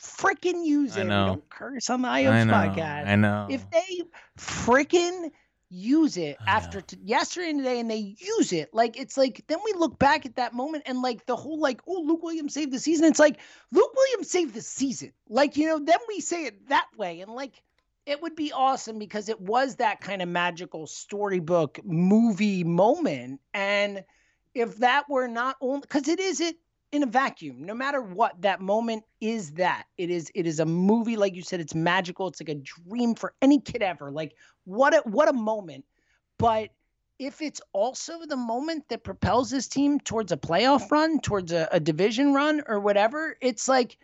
[0.04, 1.04] freaking use it.
[1.04, 1.26] We know.
[1.26, 3.06] don't curse on the I IOS know, podcast.
[3.06, 3.46] I know.
[3.50, 4.02] if they
[4.38, 5.30] freaking
[5.70, 9.42] use it I after t- yesterday and today and they use it like it's like
[9.48, 12.54] then we look back at that moment and like the whole like oh luke williams
[12.54, 13.40] saved the season it's like
[13.72, 17.32] luke williams saved the season like you know then we say it that way and
[17.32, 17.60] like
[18.06, 24.04] it would be awesome because it was that kind of magical storybook movie moment and
[24.54, 26.56] if that were not only because it is it
[26.94, 29.84] in a vacuum no matter what that moment is that.
[29.98, 33.16] It is it is a movie like you said it's magical it's like a dream
[33.16, 35.84] for any kid ever like what a what a moment.
[36.38, 36.70] But
[37.18, 41.68] if it's also the moment that propels this team towards a playoff run towards a,
[41.72, 43.98] a division run or whatever it's like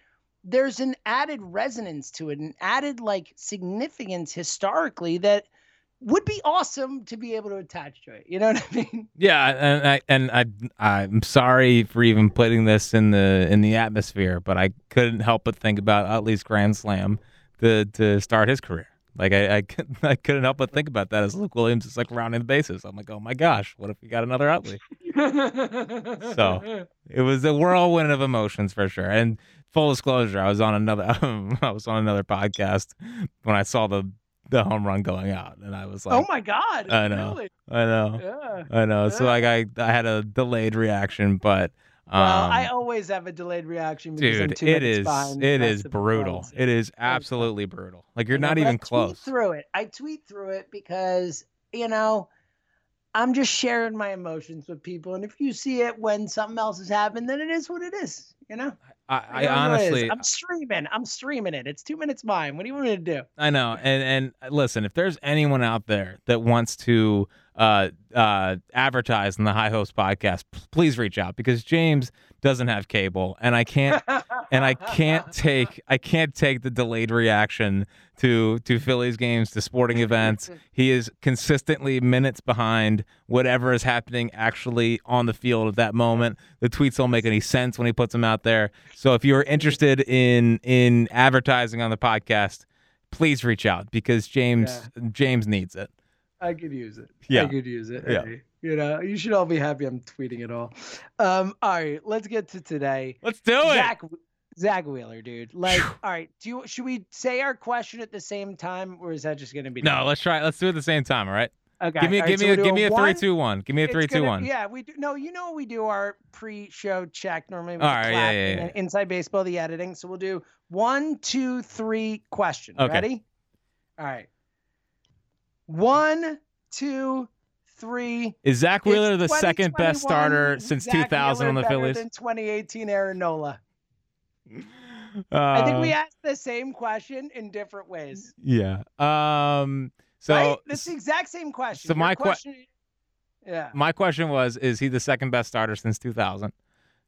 [0.45, 5.47] there's an added resonance to it an added like significance historically that
[6.03, 9.09] would be awesome to be able to attach to it you know what i mean
[9.17, 10.45] Yeah, and I and I
[10.79, 15.45] I'm sorry for even putting this in the in the atmosphere, but I couldn't help
[15.45, 17.19] but think about Utley's Grand Slam
[17.61, 18.87] to to start his career.
[19.19, 21.97] Like I I, couldn't- I couldn't help but think about that as Luke Williams is
[21.99, 22.85] like rounding the bases.
[22.85, 24.81] I'm like, oh my gosh, what if we got another Utley?
[26.35, 29.11] So it was a whirlwind of emotions for sure.
[29.11, 29.39] And
[29.73, 31.05] full disclosure, I was on another
[31.63, 32.95] I was on another podcast
[33.43, 34.11] when I saw the
[34.51, 37.35] the home run going out, and I was like, oh my god I know.
[37.35, 37.49] really?
[37.71, 38.21] I know.
[38.23, 39.09] yeah I know.
[39.09, 41.73] So like I I had a delayed reaction, but
[42.13, 45.07] um, well, I always have a delayed reaction because I'm dude, it is
[45.41, 46.45] it is brutal.
[46.57, 48.05] It is absolutely brutal.
[48.17, 49.11] Like you're not even I close.
[49.11, 49.67] Tweet through it.
[49.73, 52.29] I tweet through it because you know
[53.15, 56.79] I'm just sharing my emotions with people, and if you see it when something else
[56.79, 58.35] has happened, then it is what it is.
[58.49, 58.73] You know.
[59.11, 59.91] I, I know what it is.
[59.91, 60.87] honestly I'm streaming.
[60.93, 61.67] I'm streaming it.
[61.67, 62.57] It's two minutes mine.
[62.57, 63.23] What do you want me to do?
[63.37, 63.77] I know.
[63.83, 69.37] And and uh, listen, if there's anyone out there that wants to uh uh advertise
[69.39, 73.65] in the High Hopes podcast, please reach out because James doesn't have cable and I
[73.65, 74.03] can't
[74.51, 77.87] and I can't take I can't take the delayed reaction
[78.19, 80.51] to to Phillies games, to sporting events.
[80.73, 86.39] He is consistently minutes behind whatever is happening actually on the field at that moment.
[86.61, 88.71] The tweets don't make any sense when he puts them out there.
[88.95, 92.65] So if you're interested in in advertising on the podcast,
[93.11, 95.91] please reach out because James James needs it.
[96.41, 97.11] I could use it.
[97.29, 97.43] Yeah.
[97.43, 98.05] I could use it.
[98.09, 98.25] Yeah.
[98.25, 100.73] Hey, You know, you should all be happy I'm tweeting it all.
[101.19, 103.19] Um, all right, let's get to today.
[103.23, 103.75] Let's do it.
[103.75, 104.01] Zack
[104.61, 105.55] Zack Wheeler, dude.
[105.55, 109.13] Like, all right, do you should we say our question at the same time, or
[109.13, 110.43] is that just gonna be No, let's try.
[110.43, 111.29] Let's do it at the same time.
[111.29, 111.51] All right.
[111.83, 111.99] Okay.
[111.99, 113.61] Give me, all give right, me, so a, give me a three, two, one.
[113.61, 114.45] Give me a it's three, gonna- one.
[114.45, 114.93] Yeah, we do.
[114.99, 118.71] No, you know we do our pre-show check normally with All right, yeah, yeah, yeah.
[118.75, 119.95] inside baseball, the editing.
[119.95, 122.75] So we'll do one, two, three question.
[122.79, 122.93] Okay.
[122.93, 123.25] Ready?
[123.99, 124.29] All right.
[125.65, 126.39] One,
[126.71, 127.29] two,
[127.79, 128.37] three.
[128.45, 131.97] Is Zach Wheeler the second best starter since Zach 2000 on the Phillies?
[131.97, 133.59] Than 2018 Aaron Nola.
[135.33, 138.33] I think we Uh, asked the same question in different ways.
[138.43, 138.83] Yeah.
[138.99, 139.93] Um.
[140.19, 140.59] So right?
[140.67, 141.89] That's the exact same question.
[141.89, 142.67] so Your my que- question.
[143.47, 143.71] yeah.
[143.75, 146.53] my question was: Is he the second best starter since 2000?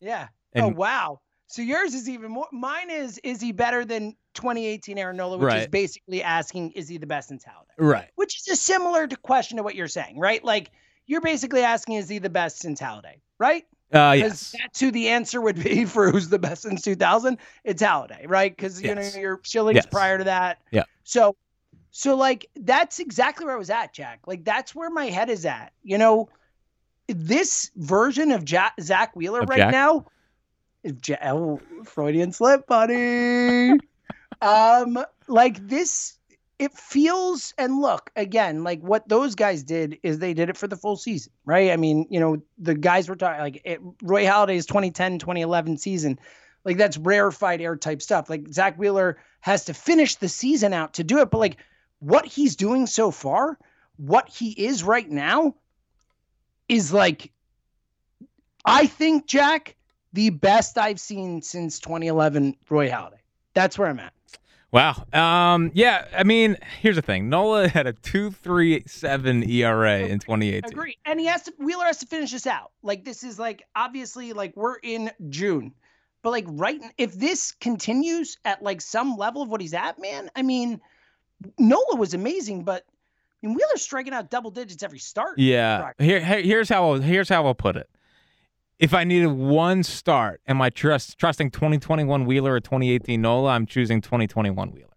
[0.00, 0.28] Yeah.
[0.52, 1.20] And oh wow.
[1.46, 2.48] So yours is even more.
[2.50, 6.96] Mine is is he better than 2018 Aaron Nola, which is basically asking is he
[6.96, 8.08] the best in talent, right.
[8.14, 10.42] which is a similar to question to what you're saying, right?
[10.42, 10.70] Like
[11.06, 13.64] you're basically asking is he the best since Halladay, right?
[13.92, 14.54] Uh, yes.
[14.58, 17.36] That's who the answer would be for who's the best since 2000.
[17.64, 18.54] It's Halladay, right?
[18.56, 19.14] Because you Yes.
[19.14, 19.86] know your Schillings Yes.
[19.86, 20.60] prior to that.
[20.70, 20.84] Yeah.
[21.04, 21.36] So,
[21.90, 24.20] so like that's exactly where I was at, Jack.
[24.26, 25.72] Like that's where my head is at.
[25.82, 26.30] You know,
[27.08, 29.72] this version of ja- Zack Wheeler Of right Jack?
[29.72, 30.06] now.
[30.84, 33.72] Is ja- oh, Freudian slip, buddy.
[34.40, 36.18] um, like this.
[36.62, 40.68] It feels and look again like what those guys did is they did it for
[40.68, 41.72] the full season, right?
[41.72, 46.20] I mean, you know, the guys were talking like it, Roy Halladay's 2010 2011 season,
[46.64, 48.30] like that's rarefied air type stuff.
[48.30, 51.56] Like Zack Wheeler has to finish the season out to do it, but like
[51.98, 53.58] what he's doing so far,
[53.96, 55.56] what he is right now,
[56.68, 57.32] is like,
[58.64, 59.74] I think Jack
[60.12, 63.18] the best I've seen since 2011 Roy Halladay.
[63.52, 64.12] That's where I'm at.
[64.72, 65.04] Wow.
[65.12, 65.70] Um.
[65.74, 66.06] Yeah.
[66.16, 67.28] I mean, here's the thing.
[67.28, 70.64] Nola had a two three seven ERA in 2018.
[70.64, 70.98] Agree.
[71.04, 72.72] And he has to Wheeler has to finish this out.
[72.82, 75.72] Like this is like obviously like we're in June.
[76.22, 80.30] But like right if this continues at like some level of what he's at, man,
[80.34, 80.80] I mean
[81.58, 82.84] Nola was amazing, but
[83.42, 85.38] I mean Wheeler's striking out double digits every start.
[85.38, 85.90] Yeah.
[85.98, 87.90] Here, here- here's how I'll, here's how I'll put it.
[88.82, 93.50] If I needed one start, am I trust trusting 2021 Wheeler or 2018 Nola?
[93.50, 94.88] I'm choosing 2021 Wheeler,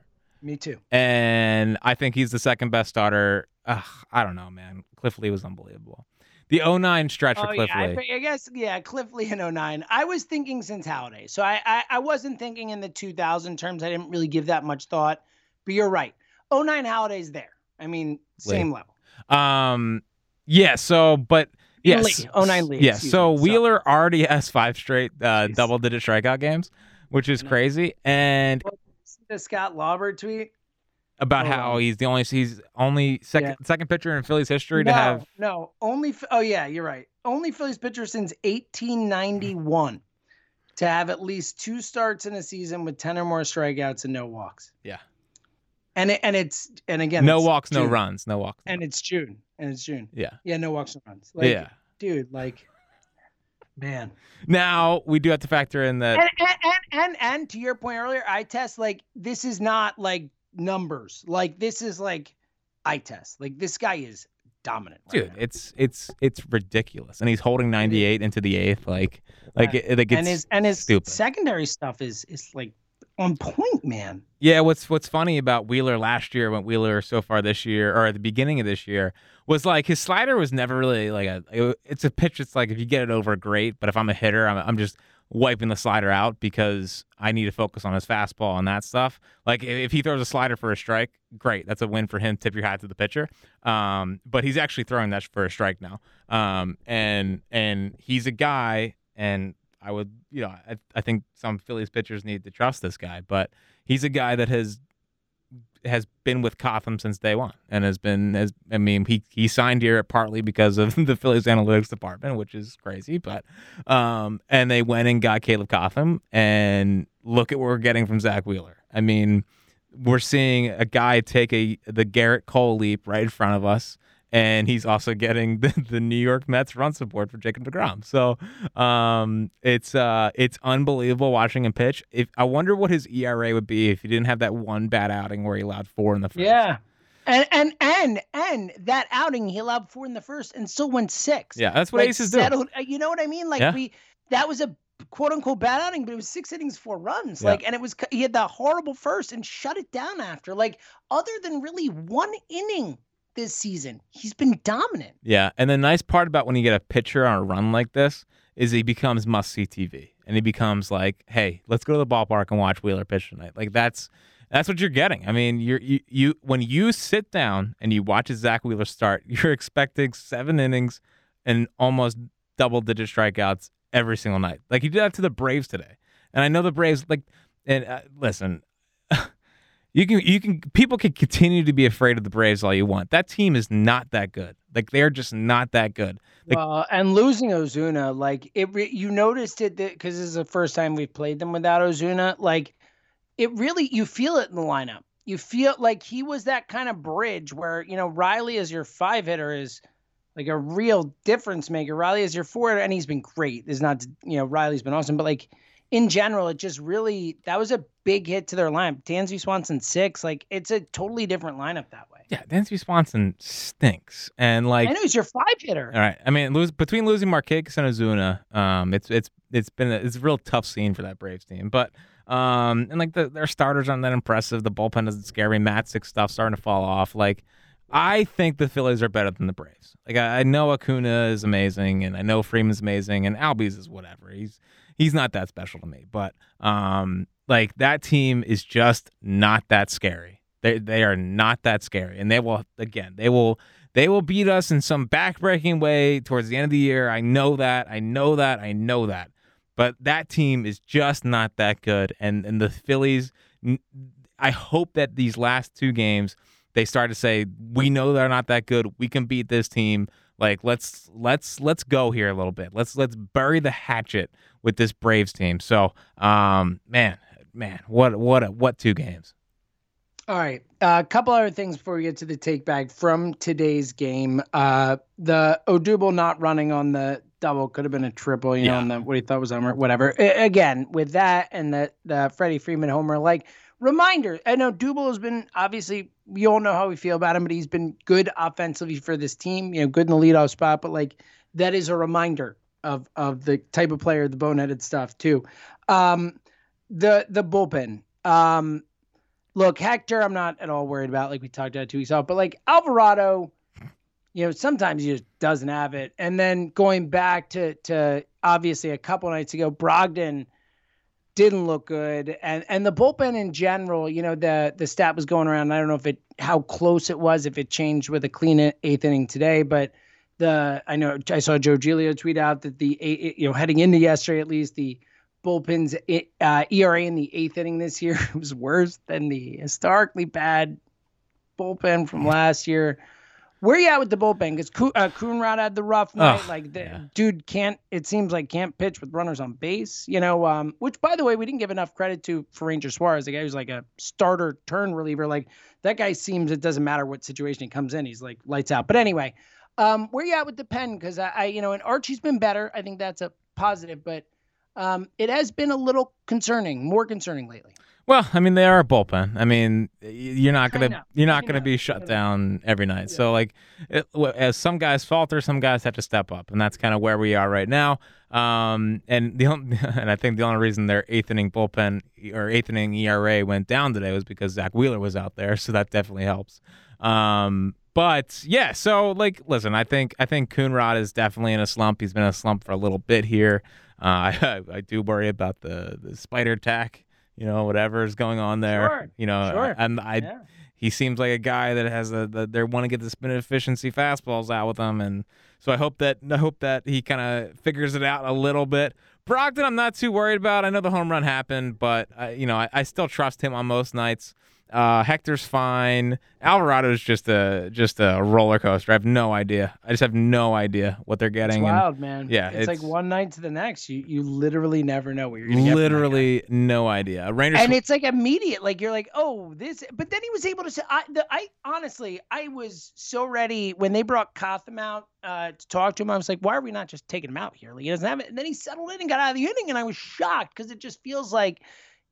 [0.41, 0.77] Me too.
[0.89, 3.47] and I think he's the second best starter.
[3.67, 4.83] Ugh, I don't know, man.
[4.95, 6.07] Cliff Lee was unbelievable.
[6.49, 7.95] The 09 stretch for Oh, Cliff yeah, Lee.
[7.95, 9.85] thi- I guess yeah, Cliff Lee in 09.
[9.87, 11.29] I was thinking since Halladay.
[11.29, 13.83] So I, I I wasn't thinking in the 2000 terms.
[13.83, 15.21] I didn't really give that much thought.
[15.63, 16.15] But you're right.
[16.51, 17.49] 09 Halladay's there.
[17.79, 18.95] I mean, same level.
[19.29, 20.01] Um,
[20.47, 20.75] yeah.
[20.75, 21.49] So, but
[21.85, 22.91] yes, Lee, 09 Lee, Yeah.
[22.93, 26.71] excuse So me, so- Wheeler already has five straight uh, double-digit strikeout games,
[27.09, 27.93] which is crazy.
[28.03, 28.63] And
[29.03, 30.51] See the Scott Lauber tweet?
[31.19, 33.65] about Oh, how he's the only he's only second Yeah.
[33.65, 36.13] second pitcher in Phillies history no, to have no, only.
[36.29, 37.07] Oh yeah, you're right.
[37.23, 40.01] Only Phillies pitcher since 1891
[40.77, 44.11] to have at least two starts in a season with 10 or more strikeouts and
[44.13, 44.73] no walks.
[44.83, 44.97] Yeah.
[45.95, 48.61] And it, and it's and again no it's walks, no runs, no walks.
[48.65, 50.09] and it's June and it's June.
[50.13, 50.31] Yeah.
[50.43, 51.31] Yeah, no walks, and runs.
[51.33, 51.69] Like, yeah.
[51.99, 52.65] dude, like,
[53.77, 54.11] man.
[54.47, 56.19] Now we do have to factor in that.
[56.19, 59.97] And, and and and and to your point earlier, I test like this is not
[59.99, 61.23] like numbers.
[61.27, 62.33] Like this is like
[62.85, 63.41] I test.
[63.41, 64.27] Like this guy is
[64.63, 65.01] dominant.
[65.13, 65.35] right Dude, now.
[65.37, 68.87] it's it's it's ridiculous, and he's holding 98 into the eighth.
[68.87, 69.21] Like,
[69.55, 69.81] like, Yeah.
[69.85, 71.07] it, like it's and his and his stupid.
[71.09, 72.73] secondary stuff is is like
[73.17, 74.23] on point, man.
[74.39, 78.05] Yeah, what's what's funny about Wheeler last year, when Wheeler so far this year, or
[78.07, 79.13] at the beginning of this year,
[79.47, 81.43] was like his slider was never really like a.
[81.51, 82.39] it- it's a pitch.
[82.39, 83.79] It's like if you get it over, great.
[83.79, 84.97] But if I'm a hitter, I'm I'm just
[85.31, 89.19] wiping the slider out because I need to focus on his fastball and that stuff.
[89.45, 91.65] Like if if he throws a slider for a strike, great.
[91.65, 92.37] That's a win for him.
[92.37, 93.27] Tip your hat to the pitcher.
[93.63, 95.99] Um, but he's actually throwing that for a strike now.
[96.29, 101.57] Um, and and he's a guy, and I would, you know, I, I think some
[101.57, 103.51] Phillies pitchers need to trust this guy, but
[103.85, 104.79] he's a guy that has
[105.85, 108.53] has been with Cotham since day one, and has been has.
[108.71, 112.75] I mean, he he signed here partly because of the Phillies analytics department, which is
[112.81, 113.45] crazy, but
[113.87, 118.19] um, and they went and got Caleb Cotham, and look at what we're getting from
[118.19, 118.77] Zach Wheeler.
[118.93, 119.43] I mean,
[119.91, 123.97] we're seeing a guy take a the Gerrit Cole leap right in front of us.
[124.35, 128.03] And he's also getting the, the New York Mets run support for Jacob Degrom.
[128.03, 128.37] So
[128.75, 132.03] um, it's uh, it's unbelievable watching him pitch.
[132.11, 135.09] If I wonder what his ERA would be if he didn't have that one bad
[135.09, 136.39] outing where he allowed four in the first.
[136.45, 136.77] Yeah.
[137.25, 141.11] And and and and that outing he allowed four in the first and still went
[141.11, 141.57] six.
[141.57, 142.39] yeah, that's what like aces do.
[142.39, 143.49] settled, uh, You know what I mean?
[143.49, 143.73] Like Yeah.
[143.73, 143.93] we
[144.31, 144.75] that was a
[145.11, 147.41] quote unquote bad outing, but it was six innings, four runs.
[147.41, 147.51] Yeah.
[147.51, 150.53] Like and it was he had that horrible first and shut it down after.
[150.53, 152.97] Like other than really one inning
[153.35, 154.01] this season.
[154.09, 155.13] He's been dominant.
[155.23, 157.93] Yeah, and the nice part about when you get a pitcher on a run like
[157.93, 161.99] this is he becomes must see TV, and he becomes like, hey, let's go to
[161.99, 163.51] the ballpark and watch Wheeler pitch tonight.
[163.55, 164.09] Like that's
[164.49, 165.27] that's what you're getting.
[165.27, 168.85] I mean, you're you, you when you sit down and you watch a Zack Wheeler
[168.85, 171.01] start, you're expecting seven innings
[171.45, 172.17] and almost
[172.57, 174.61] double digit strikeouts every single night.
[174.69, 175.97] Like he did that to the Braves today,
[176.33, 177.21] and I know the Braves like.
[177.67, 178.61] And uh, listen,
[179.95, 182.85] you can you can people can continue to be afraid of the Braves all you
[182.85, 183.11] want.
[183.11, 184.57] That team is not that good.
[184.75, 186.19] Like they're just not that good.
[186.47, 190.75] Like, well, and losing Ozuna, like it, you noticed it because this is the first
[190.75, 192.35] time we've played them without Ozuna.
[192.39, 192.75] Like
[193.37, 195.03] it really, you feel it in the lineup.
[195.23, 198.83] You feel like he was that kind of bridge where you know Riley as your
[198.83, 199.81] five hitter is
[200.35, 201.95] like a real difference maker.
[201.95, 203.63] Riley is your four hitter, and he's been great.
[203.65, 205.47] Is not you know Riley's been awesome, but like
[205.95, 209.01] in general, it just really that was a big hit to their lineup.
[209.03, 212.19] Dansby Swanson six, like it's a totally different lineup that way.
[212.27, 215.89] Yeah, Dansby Swanson stinks, and like I know he's your five hitter.
[215.93, 219.89] All right, I mean, lose between losing Markakis and Ozuna, um, it's it's it's been
[219.89, 221.91] a, it's a real tough scene for that Braves team, but.
[222.27, 224.63] Um, and like the, their starters aren't that impressive.
[224.63, 225.59] The bullpen doesn't scare me.
[225.59, 227.13] Matzek stuff starting to fall off.
[227.13, 227.43] Like,
[227.91, 229.95] I think the Phillies are better than the Braves.
[230.07, 233.87] Like, I, I know Acuna is amazing, and I know Freeman's amazing, and Albies is
[233.87, 234.31] whatever.
[234.31, 234.59] He's
[234.95, 236.05] he's not that special to me.
[236.11, 240.41] But um, like that team is just not that scary.
[240.61, 243.59] They they are not that scary, and they will again they will
[243.93, 247.09] they will beat us in some backbreaking way towards the end of the year.
[247.09, 247.87] I know that.
[247.89, 248.59] I know that.
[248.59, 249.31] I know that.
[249.77, 253.31] But that team is just not that good, and and the Phillies.
[254.37, 256.35] I hope that these last two games
[256.75, 258.93] they start to say we know they're not that good.
[258.99, 260.07] We can beat this team.
[260.37, 262.69] Like let's let's let's go here a little bit.
[262.73, 264.29] Let's let's bury the hatchet
[264.65, 265.61] with this Braves team.
[265.61, 267.17] So, um, man,
[267.53, 269.33] man, what what a, what two games.
[270.27, 273.35] All right, a uh, couple other things before we get to the take back from
[273.35, 274.41] today's game.
[274.51, 278.71] Uh, the Odubel not running on the double could have been a triple, you yeah.
[278.71, 280.15] know, on the what he thought was homer, whatever.
[280.17, 283.45] I, again, with that and the the Freddie Freeman homer, like
[283.79, 284.39] reminder.
[284.47, 287.51] I know Dubel has been obviously we all know how we feel about him, but
[287.51, 289.75] he's been good offensively for this team.
[289.75, 291.21] You know, good in the leadoff spot, but like
[291.53, 295.43] that is a reminder of of the type of player, the boneheaded stuff too.
[295.89, 296.39] Um,
[296.89, 298.03] the the bullpen.
[298.23, 298.83] Um,
[299.55, 301.31] look, Hector, I'm not at all worried about.
[301.31, 303.51] Like we talked about two weeks off, but like Alvarado,
[304.33, 306.13] you know, sometimes he just doesn't have it.
[306.17, 310.45] And then going back to to obviously a couple nights ago, Brogdon
[311.33, 315.25] didn't look good, and and the bullpen in general, you know, the the stat was
[315.25, 315.71] going around.
[315.71, 318.71] I don't know if it how close it was, if it changed with a clean
[318.83, 319.91] eighth inning today, but
[320.37, 323.97] the I know I saw Joe Giglio tweet out that the you know heading into
[323.97, 324.99] yesterday at least the
[325.43, 325.95] bullpen's
[326.41, 330.77] uh, ERA in the eighth inning this year was worse than the historically bad
[331.57, 332.97] bullpen from last year.
[333.61, 334.55] Where you at with the bullpen?
[334.57, 336.41] Because uh, Coonrod had the rough night.
[336.43, 336.99] Oh, like the yeah.
[337.15, 337.79] dude can't.
[337.89, 340.05] It seems like can't pitch with runners on base.
[340.07, 342.91] You know, um, which by the way we didn't give enough credit to for Ranger
[342.91, 345.25] Suarez, the guy who's like a starter turn reliever.
[345.25, 345.47] Like
[345.83, 348.87] that guy seems it doesn't matter what situation he comes in, he's like lights out.
[348.87, 349.33] But anyway,
[349.77, 350.97] um, where you at with the pen?
[350.97, 352.71] Because I, I, you know, and Archie's been better.
[352.73, 354.25] I think that's a positive, but
[354.75, 357.71] um, it has been a little concerning, more concerning lately.
[358.07, 359.31] Well, I mean, they are a bullpen.
[359.35, 363.09] I mean, you're not gonna you're not gonna be shut down every night.
[363.09, 363.17] Yeah.
[363.17, 363.53] So like,
[363.89, 367.01] it, as some guys falter, some guys have to step up, and that's kind of
[367.01, 367.99] where we are right now.
[368.29, 372.47] Um, and the only, and I think the only reason their eighth inning bullpen or
[372.47, 375.89] eighth inning ERA went down today was because Zack Wheeler was out there, so that
[375.89, 376.61] definitely helps.
[376.99, 381.65] Um, but yeah, so like, listen, I think I think Coonrod is definitely in a
[381.65, 382.01] slump.
[382.01, 383.63] He's been in a slump for a little bit here.
[383.99, 387.05] Uh, I I do worry about the the spider attack,
[387.37, 388.87] you know, whatever is going on there.
[388.87, 389.09] Sure.
[389.17, 389.75] You know, sure.
[389.77, 390.17] and I.
[390.17, 390.39] Yeah.
[390.77, 393.31] He seems like a guy that has a the, they want to get the spin
[393.31, 395.23] efficiency fastballs out with him, and
[395.57, 398.65] so I hope that I hope that he kind of figures it out a little
[398.65, 398.93] bit.
[399.25, 400.65] Brogdon, I'm not too worried about.
[400.65, 403.53] I know the home run happened, but I, you know I, I still trust him
[403.53, 404.35] on most nights.
[404.71, 406.17] Uh, Hector's fine.
[406.43, 408.91] Alvarado's just a just a roller coaster.
[408.91, 409.77] I have no idea.
[409.83, 411.63] I just have no idea what they're getting.
[411.63, 412.27] It's wild, and, man.
[412.29, 413.89] Yeah, it's, it's, like one night to the next.
[413.89, 415.75] You you literally never know what you're gonna get.
[415.75, 417.31] Literally no idea.
[417.31, 418.63] Rangers and it's like immediate.
[418.63, 419.83] Like you're like, oh, this.
[419.93, 423.71] But then he was able to say, I, the, I honestly, I was so ready
[423.71, 426.09] when they brought Cotham out uh, to talk to him.
[426.09, 427.73] I was like, why are we not just taking him out here?
[427.73, 428.29] Like he doesn't have it.
[428.29, 430.55] And then he settled in and got out of the inning, and I was shocked
[430.55, 431.61] because it just feels like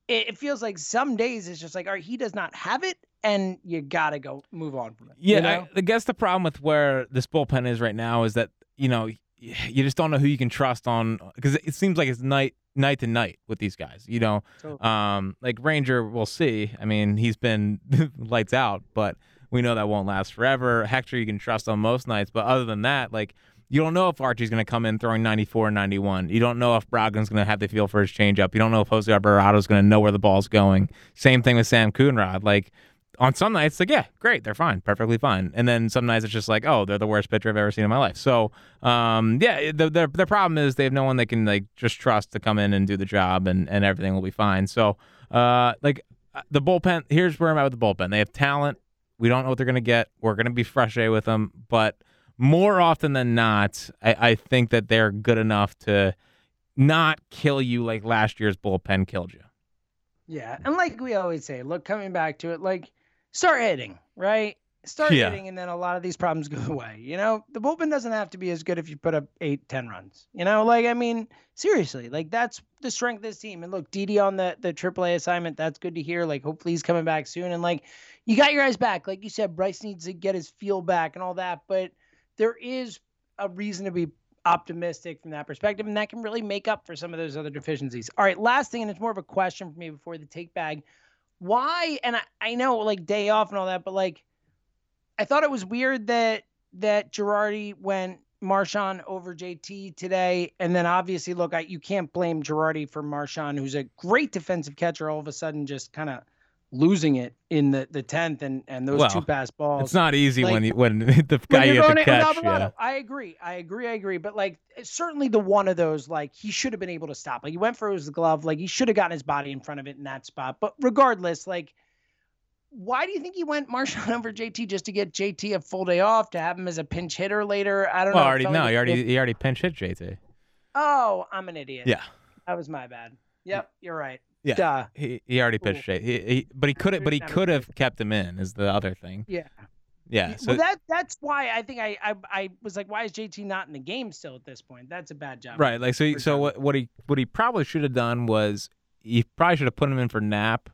[0.07, 2.97] it, feels like some days it's just like, all right, he does not have it,
[3.23, 5.15] and you gotta go move on from it.
[5.19, 5.67] Yeah, you know?
[5.75, 8.89] I, I guess the problem with where this bullpen is right now is that you
[8.89, 12.21] know you just don't know who you can trust on because it seems like it's
[12.21, 14.06] night night to night with these guys.
[14.08, 14.79] You know, totally.
[14.81, 16.71] um, like Ranger, we'll see.
[16.79, 17.79] I mean, he's been
[18.17, 19.17] lights out, but
[19.51, 20.85] We know that won't last forever.
[20.85, 23.35] Hector, you can trust on most nights, but other than that, like
[23.69, 26.29] you don't know if Archie's going to come in throwing 94 and 91.
[26.29, 28.53] You don't know if Brogdon's going to have the feel for his changeup.
[28.53, 30.89] You don't know if Jose Alvarado's going to know where the ball's going.
[31.15, 32.43] Same thing with Sam Coonrod.
[32.43, 32.71] Like
[33.19, 35.51] on some nights, like yeah, great, they're fine, perfectly fine.
[35.53, 37.83] And then some nights it's just like, oh, they're the worst pitcher I've ever seen
[37.83, 38.17] in my life.
[38.17, 38.51] So,
[38.81, 41.99] um, yeah, the, the the problem is they have no one they can like just
[41.99, 44.67] trust to come in and do the job, and and everything will be fine.
[44.67, 44.97] So,
[45.31, 46.01] uh, like
[46.49, 47.03] the bullpen.
[47.09, 48.09] Here's where I'm at with the bullpen.
[48.09, 48.79] They have talent.
[49.19, 50.09] We don't know what they're gonna get.
[50.21, 51.97] We're gonna be frustrated with them, but
[52.38, 56.15] more often than not, I, I think that they're good enough to
[56.75, 59.42] not kill you like last year's bullpen killed you.
[60.27, 62.92] Yeah, and like we always say, look, coming back to it, like
[63.31, 64.58] start hitting, right?
[64.86, 65.29] Start Yeah.
[65.29, 67.00] hitting, and then a lot of these problems go away.
[67.02, 69.67] You know, the bullpen doesn't have to be as good if you put up eight,
[69.69, 70.27] ten runs.
[70.34, 73.63] You know, like I mean, seriously, like that's the strength of this team.
[73.63, 76.25] And look, Didi on the the AAA assignment, that's good to hear.
[76.25, 77.52] Like, hopefully he's coming back soon.
[77.52, 77.84] And like,
[78.25, 79.08] you got your guys back.
[79.08, 81.62] Like you said, Bryce needs to get his feel back and all that.
[81.67, 81.92] But
[82.38, 83.00] there is
[83.38, 84.08] a reason to be
[84.46, 87.50] optimistic from that perspective, and that can really make up for some of those other
[87.50, 88.10] deficiencies.
[88.17, 90.54] All right, last thing, and it's more of a question for me before the take
[90.54, 90.84] bag.
[91.40, 92.00] Why?
[92.04, 94.23] And I, I know like day off and all that, but like
[95.17, 100.86] I thought it was weird that that Girardi went Marchán over JT today, and then
[100.86, 105.19] obviously look, I, you can't blame Girardi for Marchán, who's a great defensive catcher, all
[105.19, 106.23] of a sudden just kind of
[106.74, 109.84] losing it in the the tenth and and those Well, two pass balls.
[109.84, 112.38] It's not easy like- when you, when the guy you're you have to catch.
[112.44, 112.71] Yeah.
[112.78, 113.38] I agree.
[113.42, 113.88] I agree.
[113.88, 114.17] I agree.
[114.17, 117.44] But like certainly the one of those, like he should have been able to stop.
[117.44, 118.44] Like he went for his glove.
[118.44, 120.58] Like he should have gotten his body in front of it in that spot.
[120.60, 121.74] But regardless, like
[122.76, 125.86] why do you think he went Marchán over JT just to get JT a full
[125.86, 127.88] day off to have him as a pinch hitter later?
[127.94, 128.30] I don't Well, know.
[128.30, 130.17] Already no, like he already he already pinch hit JT.
[130.74, 131.86] Oh, I'm an idiot.
[131.86, 132.02] Yeah.
[132.48, 133.15] That was my bad.
[133.46, 134.21] Yep, you're right.
[134.44, 134.56] Yeah.
[134.56, 134.85] Duh.
[134.94, 135.73] He he already Cool.
[135.73, 135.87] pitched.
[135.87, 138.69] He, he, but he could have but he could have kept him in is the
[138.71, 139.25] other thing.
[139.27, 139.48] Yeah.
[140.10, 140.35] Yeah.
[140.35, 143.46] So well, that that's why I think I, I I was like, why is JT
[143.46, 144.89] not in the game still at this point?
[144.89, 145.60] That's a bad job.
[145.60, 145.79] Right.
[145.79, 146.12] Like so.
[146.13, 146.58] for So what?
[146.58, 148.69] What he what he probably should have done was
[149.02, 150.69] he probably should have put him in for Knapp.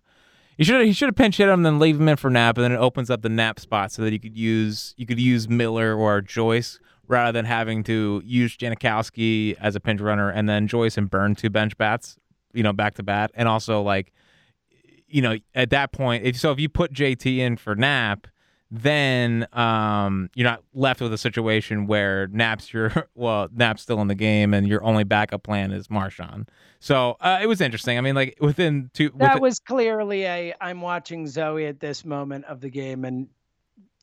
[0.58, 2.66] He should he should have pinch hit him, then leave him in for Knapp, and
[2.66, 5.48] then it opens up the Knapp spot so that you could use you could use
[5.48, 10.68] Miller or Joyce rather than having to use Jankowski as a pinch runner and then
[10.68, 12.18] Joyce and burn two bench bats,
[12.54, 14.12] you know, back to bat, and also like,
[15.08, 18.28] you know, at that point, if so, if you put JT in for Knapp,
[18.72, 24.08] then um, you're not left with a situation where Knapp's your well, Knapp's still in
[24.08, 26.48] the game, and your only backup plan is Marchán.
[26.80, 27.98] So uh, it was interesting.
[27.98, 32.06] I mean, like within two, That within- was clearly a I'm watching Zoe at this
[32.06, 33.28] moment of the game and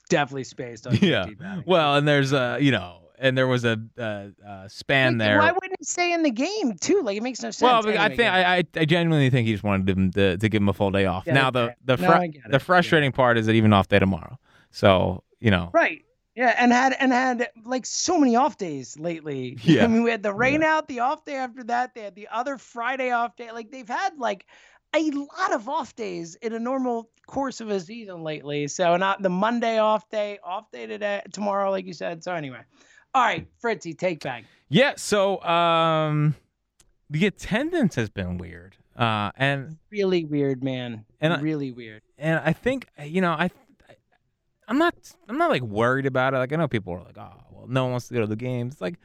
[0.08, 1.26] definitely spaced on yeah.
[1.64, 5.38] Well, and there's a you know, and there was a, a, a span Like, there.
[5.38, 7.02] Why wouldn't he stay in the game too?
[7.02, 7.62] Like it makes no sense.
[7.62, 8.22] Well, but I think.
[8.22, 11.06] I, I genuinely think he just wanted him to, to give him a full day
[11.06, 11.24] off.
[11.26, 12.50] Yeah, now the the No, get it.
[12.50, 14.38] the frustrating part is that even off day tomorrow.
[14.70, 16.02] So you know, right.
[16.34, 19.56] Yeah, and had and had like so many off days lately.
[19.62, 19.84] Yeah.
[19.84, 21.94] I mean, we had the rain out, the off day after that.
[21.94, 23.50] They had the other Friday off day.
[23.52, 24.44] Like they've had like
[24.94, 28.68] a lot of off days in a normal course of a season lately.
[28.68, 32.22] So not the Monday off day, off day today, tomorrow, like you said.
[32.22, 32.60] So anyway,
[33.16, 34.44] all right, Fritzy, take back.
[34.68, 34.92] yeah.
[34.96, 36.34] So um,
[37.10, 38.76] the attendance has been weird.
[38.96, 41.04] Uh, and Really weird, man.
[41.20, 42.02] And I- really weird.
[42.18, 43.50] and I think you know I,
[44.68, 44.94] I'm not
[45.28, 46.38] I'm not like worried about it.
[46.38, 48.36] Like I know people are like, oh well, no one wants to go to the
[48.36, 48.74] games.
[48.74, 48.96] It's like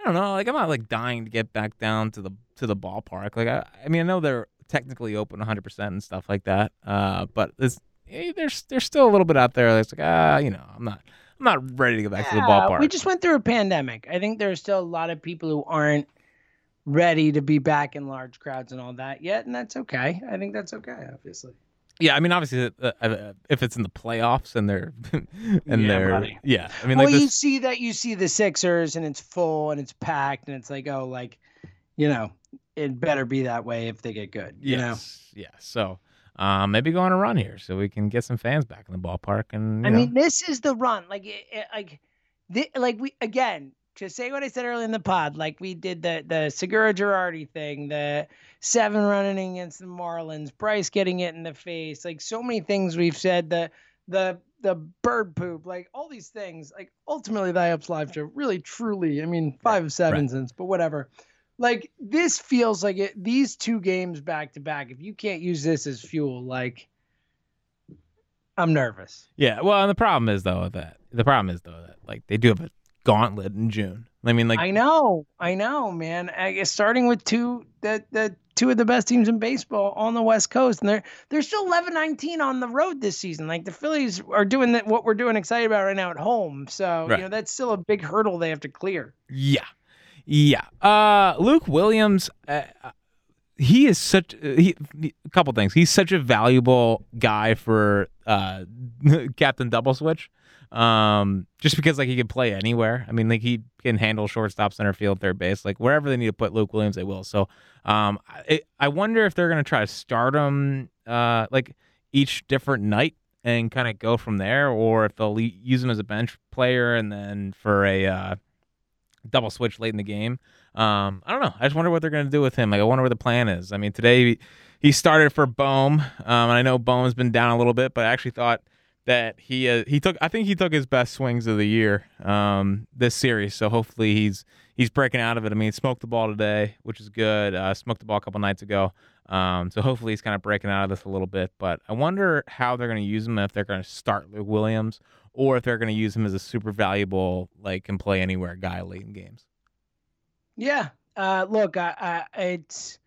[0.00, 0.32] I don't know.
[0.32, 3.36] Like I'm not like dying to get back down to the to the ballpark.
[3.36, 6.72] Like I I mean I know they're technically open 100 percent and stuff like that.
[6.86, 10.38] Uh, but there's eh, there's there's still a little bit out there that's like ah
[10.38, 11.00] you know I'm not
[11.40, 12.80] I'm not ready to go back to the ballpark.
[12.80, 14.08] We just went through a pandemic.
[14.10, 16.08] I think there's still a lot of people who aren't
[16.84, 20.20] ready to be back in large crowds and all that yet, and that's okay.
[20.28, 21.52] I think that's okay, obviously.
[22.00, 25.26] yeah, I mean obviously uh, uh, if it's in the playoffs and they're and
[25.66, 26.38] Yeah, they're buddy.
[26.42, 29.70] yeah I mean well, like you see that you see the Sixers and it's full
[29.70, 31.38] and it's packed and it's like, oh, like,
[31.96, 32.32] you know,
[32.74, 34.56] it better be that way if they get good.
[34.60, 34.96] You know,
[35.34, 35.98] yeah so.
[36.38, 38.92] Um, maybe go on a run here so we can get some fans back in
[38.92, 39.96] the ballpark and I know.
[39.96, 41.04] mean, this is the run.
[41.10, 41.98] Like, it, it- like,
[42.52, 45.36] thi- like we again to say what I said earlier in the pod.
[45.36, 48.28] Like we did the the Segura Girardi thing, the
[48.60, 52.04] seven running against the Marlins, Bryce getting it in the face.
[52.04, 53.50] Like so many things we've said.
[53.50, 53.70] The
[54.06, 56.70] the the bird poop, like all these things.
[56.76, 59.20] Like ultimately, the IUPS live show really, truly.
[59.22, 60.30] I mean, five of seven right.
[60.30, 61.08] cents, but whatever.
[61.58, 63.22] Like this feels like it.
[63.22, 64.90] These two games back to back.
[64.90, 66.88] If you can't use this as fuel, like.
[68.56, 69.28] I'm nervous.
[69.36, 72.26] Yeah, well, and the problem is though with that the problem is though that like
[72.26, 72.70] they do have a
[73.04, 74.06] gauntlet in June.
[74.24, 76.30] I mean, like I know, I know, man.
[76.30, 80.14] I guess starting with two the the two of the best teams in baseball on
[80.14, 83.46] the West Coast, and they're they're still 11-19 on the road this season.
[83.46, 86.66] Like the Phillies are doing that what we're doing excited about right now at home.
[86.68, 87.18] So Right.
[87.18, 89.14] you know that's still a big hurdle they have to clear.
[89.30, 89.64] Yeah,
[90.30, 90.64] yeah.
[90.82, 92.62] Uh, Luke Williams, uh,
[93.56, 95.72] he is such he, he- a couple things.
[95.72, 98.64] He's such a valuable guy for uh,
[99.36, 100.30] Captain Double Switch.
[100.70, 103.06] Um, just because like he can play anywhere.
[103.08, 106.26] I mean, like he can handle shortstop, center field, third base, like wherever they need
[106.26, 107.24] to put Luke Williams, they will.
[107.24, 107.48] So,
[107.86, 111.74] um, I, I wonder if they're gonna try to start him uh like
[112.12, 113.14] each different night
[113.44, 116.94] and kind of go from there, or if they'll use him as a bench player
[116.94, 118.34] and then for a uh,
[119.28, 120.38] double switch late in the game.
[120.74, 121.54] Um, I don't know.
[121.58, 122.70] I just wonder what they're going to do with him.
[122.70, 123.72] Like, I wonder what the plan is.
[123.72, 124.38] I mean, today
[124.80, 128.04] he, started for Bohm, um, and I know Bohm's been down a little bit, but
[128.04, 128.62] I actually thought
[129.06, 130.18] that he uh, he took.
[130.20, 133.54] I think he took his best swings of the year um, this series.
[133.54, 134.44] So hopefully he's
[134.76, 135.52] he's breaking out of it.
[135.52, 137.54] I mean, smoked the ball today, which is good.
[137.54, 138.92] Uh, smoked the ball a couple nights ago.
[139.30, 141.52] Um, so hopefully he's kind of breaking out of this a little bit.
[141.58, 143.38] But I wonder how they're going to use him.
[143.38, 145.00] If they're going to start Luke Williams,
[145.38, 148.56] or if they're going to use him as a super valuable, like can play anywhere
[148.56, 149.46] guy late in games.
[150.56, 150.88] Yeah.
[151.16, 152.98] Uh, look, I, I, it's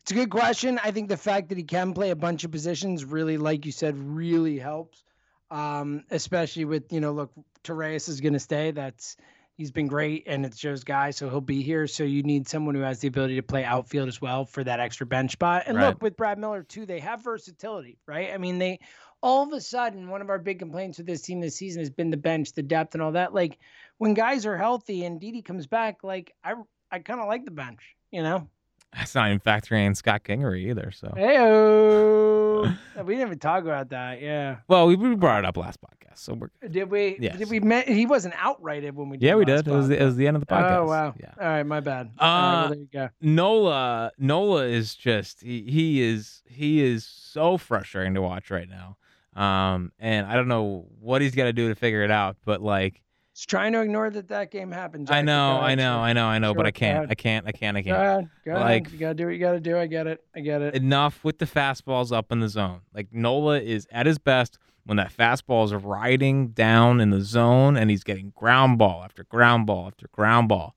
[0.00, 0.80] it's a good question.
[0.82, 3.72] I think the fact that he can play a bunch of positions really, like you
[3.72, 5.04] said, really helps.
[5.50, 7.30] Um, especially with you know, look,
[7.62, 8.70] Torreyes is going to stay.
[8.70, 9.18] That's
[9.56, 11.86] he's been great, and it's Joe's guy, so he'll be here.
[11.86, 14.80] So you need someone who has the ability to play outfield as well for that
[14.80, 15.64] extra bench spot.
[15.66, 15.88] And Right.
[15.88, 18.32] look, with Brad Miller too, they have versatility, right?
[18.32, 18.80] I mean, they
[19.22, 21.90] all of a sudden one of our big complaints with this team this season has
[21.90, 23.34] been the bench, the depth, and all that.
[23.34, 23.58] Like
[23.98, 26.54] when guys are healthy and Didi comes back, like I
[26.90, 28.48] I kind of like the bench, you know.
[28.94, 30.90] That's not even factoring in Scott Kingery either.
[30.90, 32.76] So, Heyo.
[33.04, 34.22] we didn't even talk about that.
[34.22, 34.58] Yeah.
[34.68, 37.18] well, we, we brought it up last podcast, so we're Did we?
[37.20, 37.36] Yes.
[37.36, 37.60] Did we?
[37.60, 39.18] Me- he wasn't outrighted when we.
[39.18, 39.66] Did yeah, we did.
[39.66, 40.76] It was the, it was the end of the podcast.
[40.78, 41.14] Oh wow!
[41.20, 41.32] Yeah.
[41.38, 42.10] All right, my bad.
[42.18, 43.08] All right, well, Uh, there you go.
[43.20, 48.96] Nola Nola is just he, he is he is so frustrating to watch right now.
[49.36, 52.62] Um, and I don't know what he's got to do to figure it out, but
[52.62, 53.02] like
[53.34, 55.08] Just trying to ignore that that game happened.
[55.10, 55.98] I Jack, but know, I know.
[55.98, 57.10] I know, I know, but I can't.
[57.10, 57.96] I can't, I can't, I can't.
[57.96, 58.30] ahead.
[58.46, 58.62] Go ahead.
[58.62, 59.76] Like- You gotta do what you gotta do.
[59.78, 60.24] I get it.
[60.34, 60.74] I get it.
[60.74, 62.80] Enough with the fastballs up in the zone.
[62.94, 67.76] Like Nola is at his best when that fastball is riding down in the zone
[67.76, 70.74] and he's getting ground ball after ground ball after ground ball,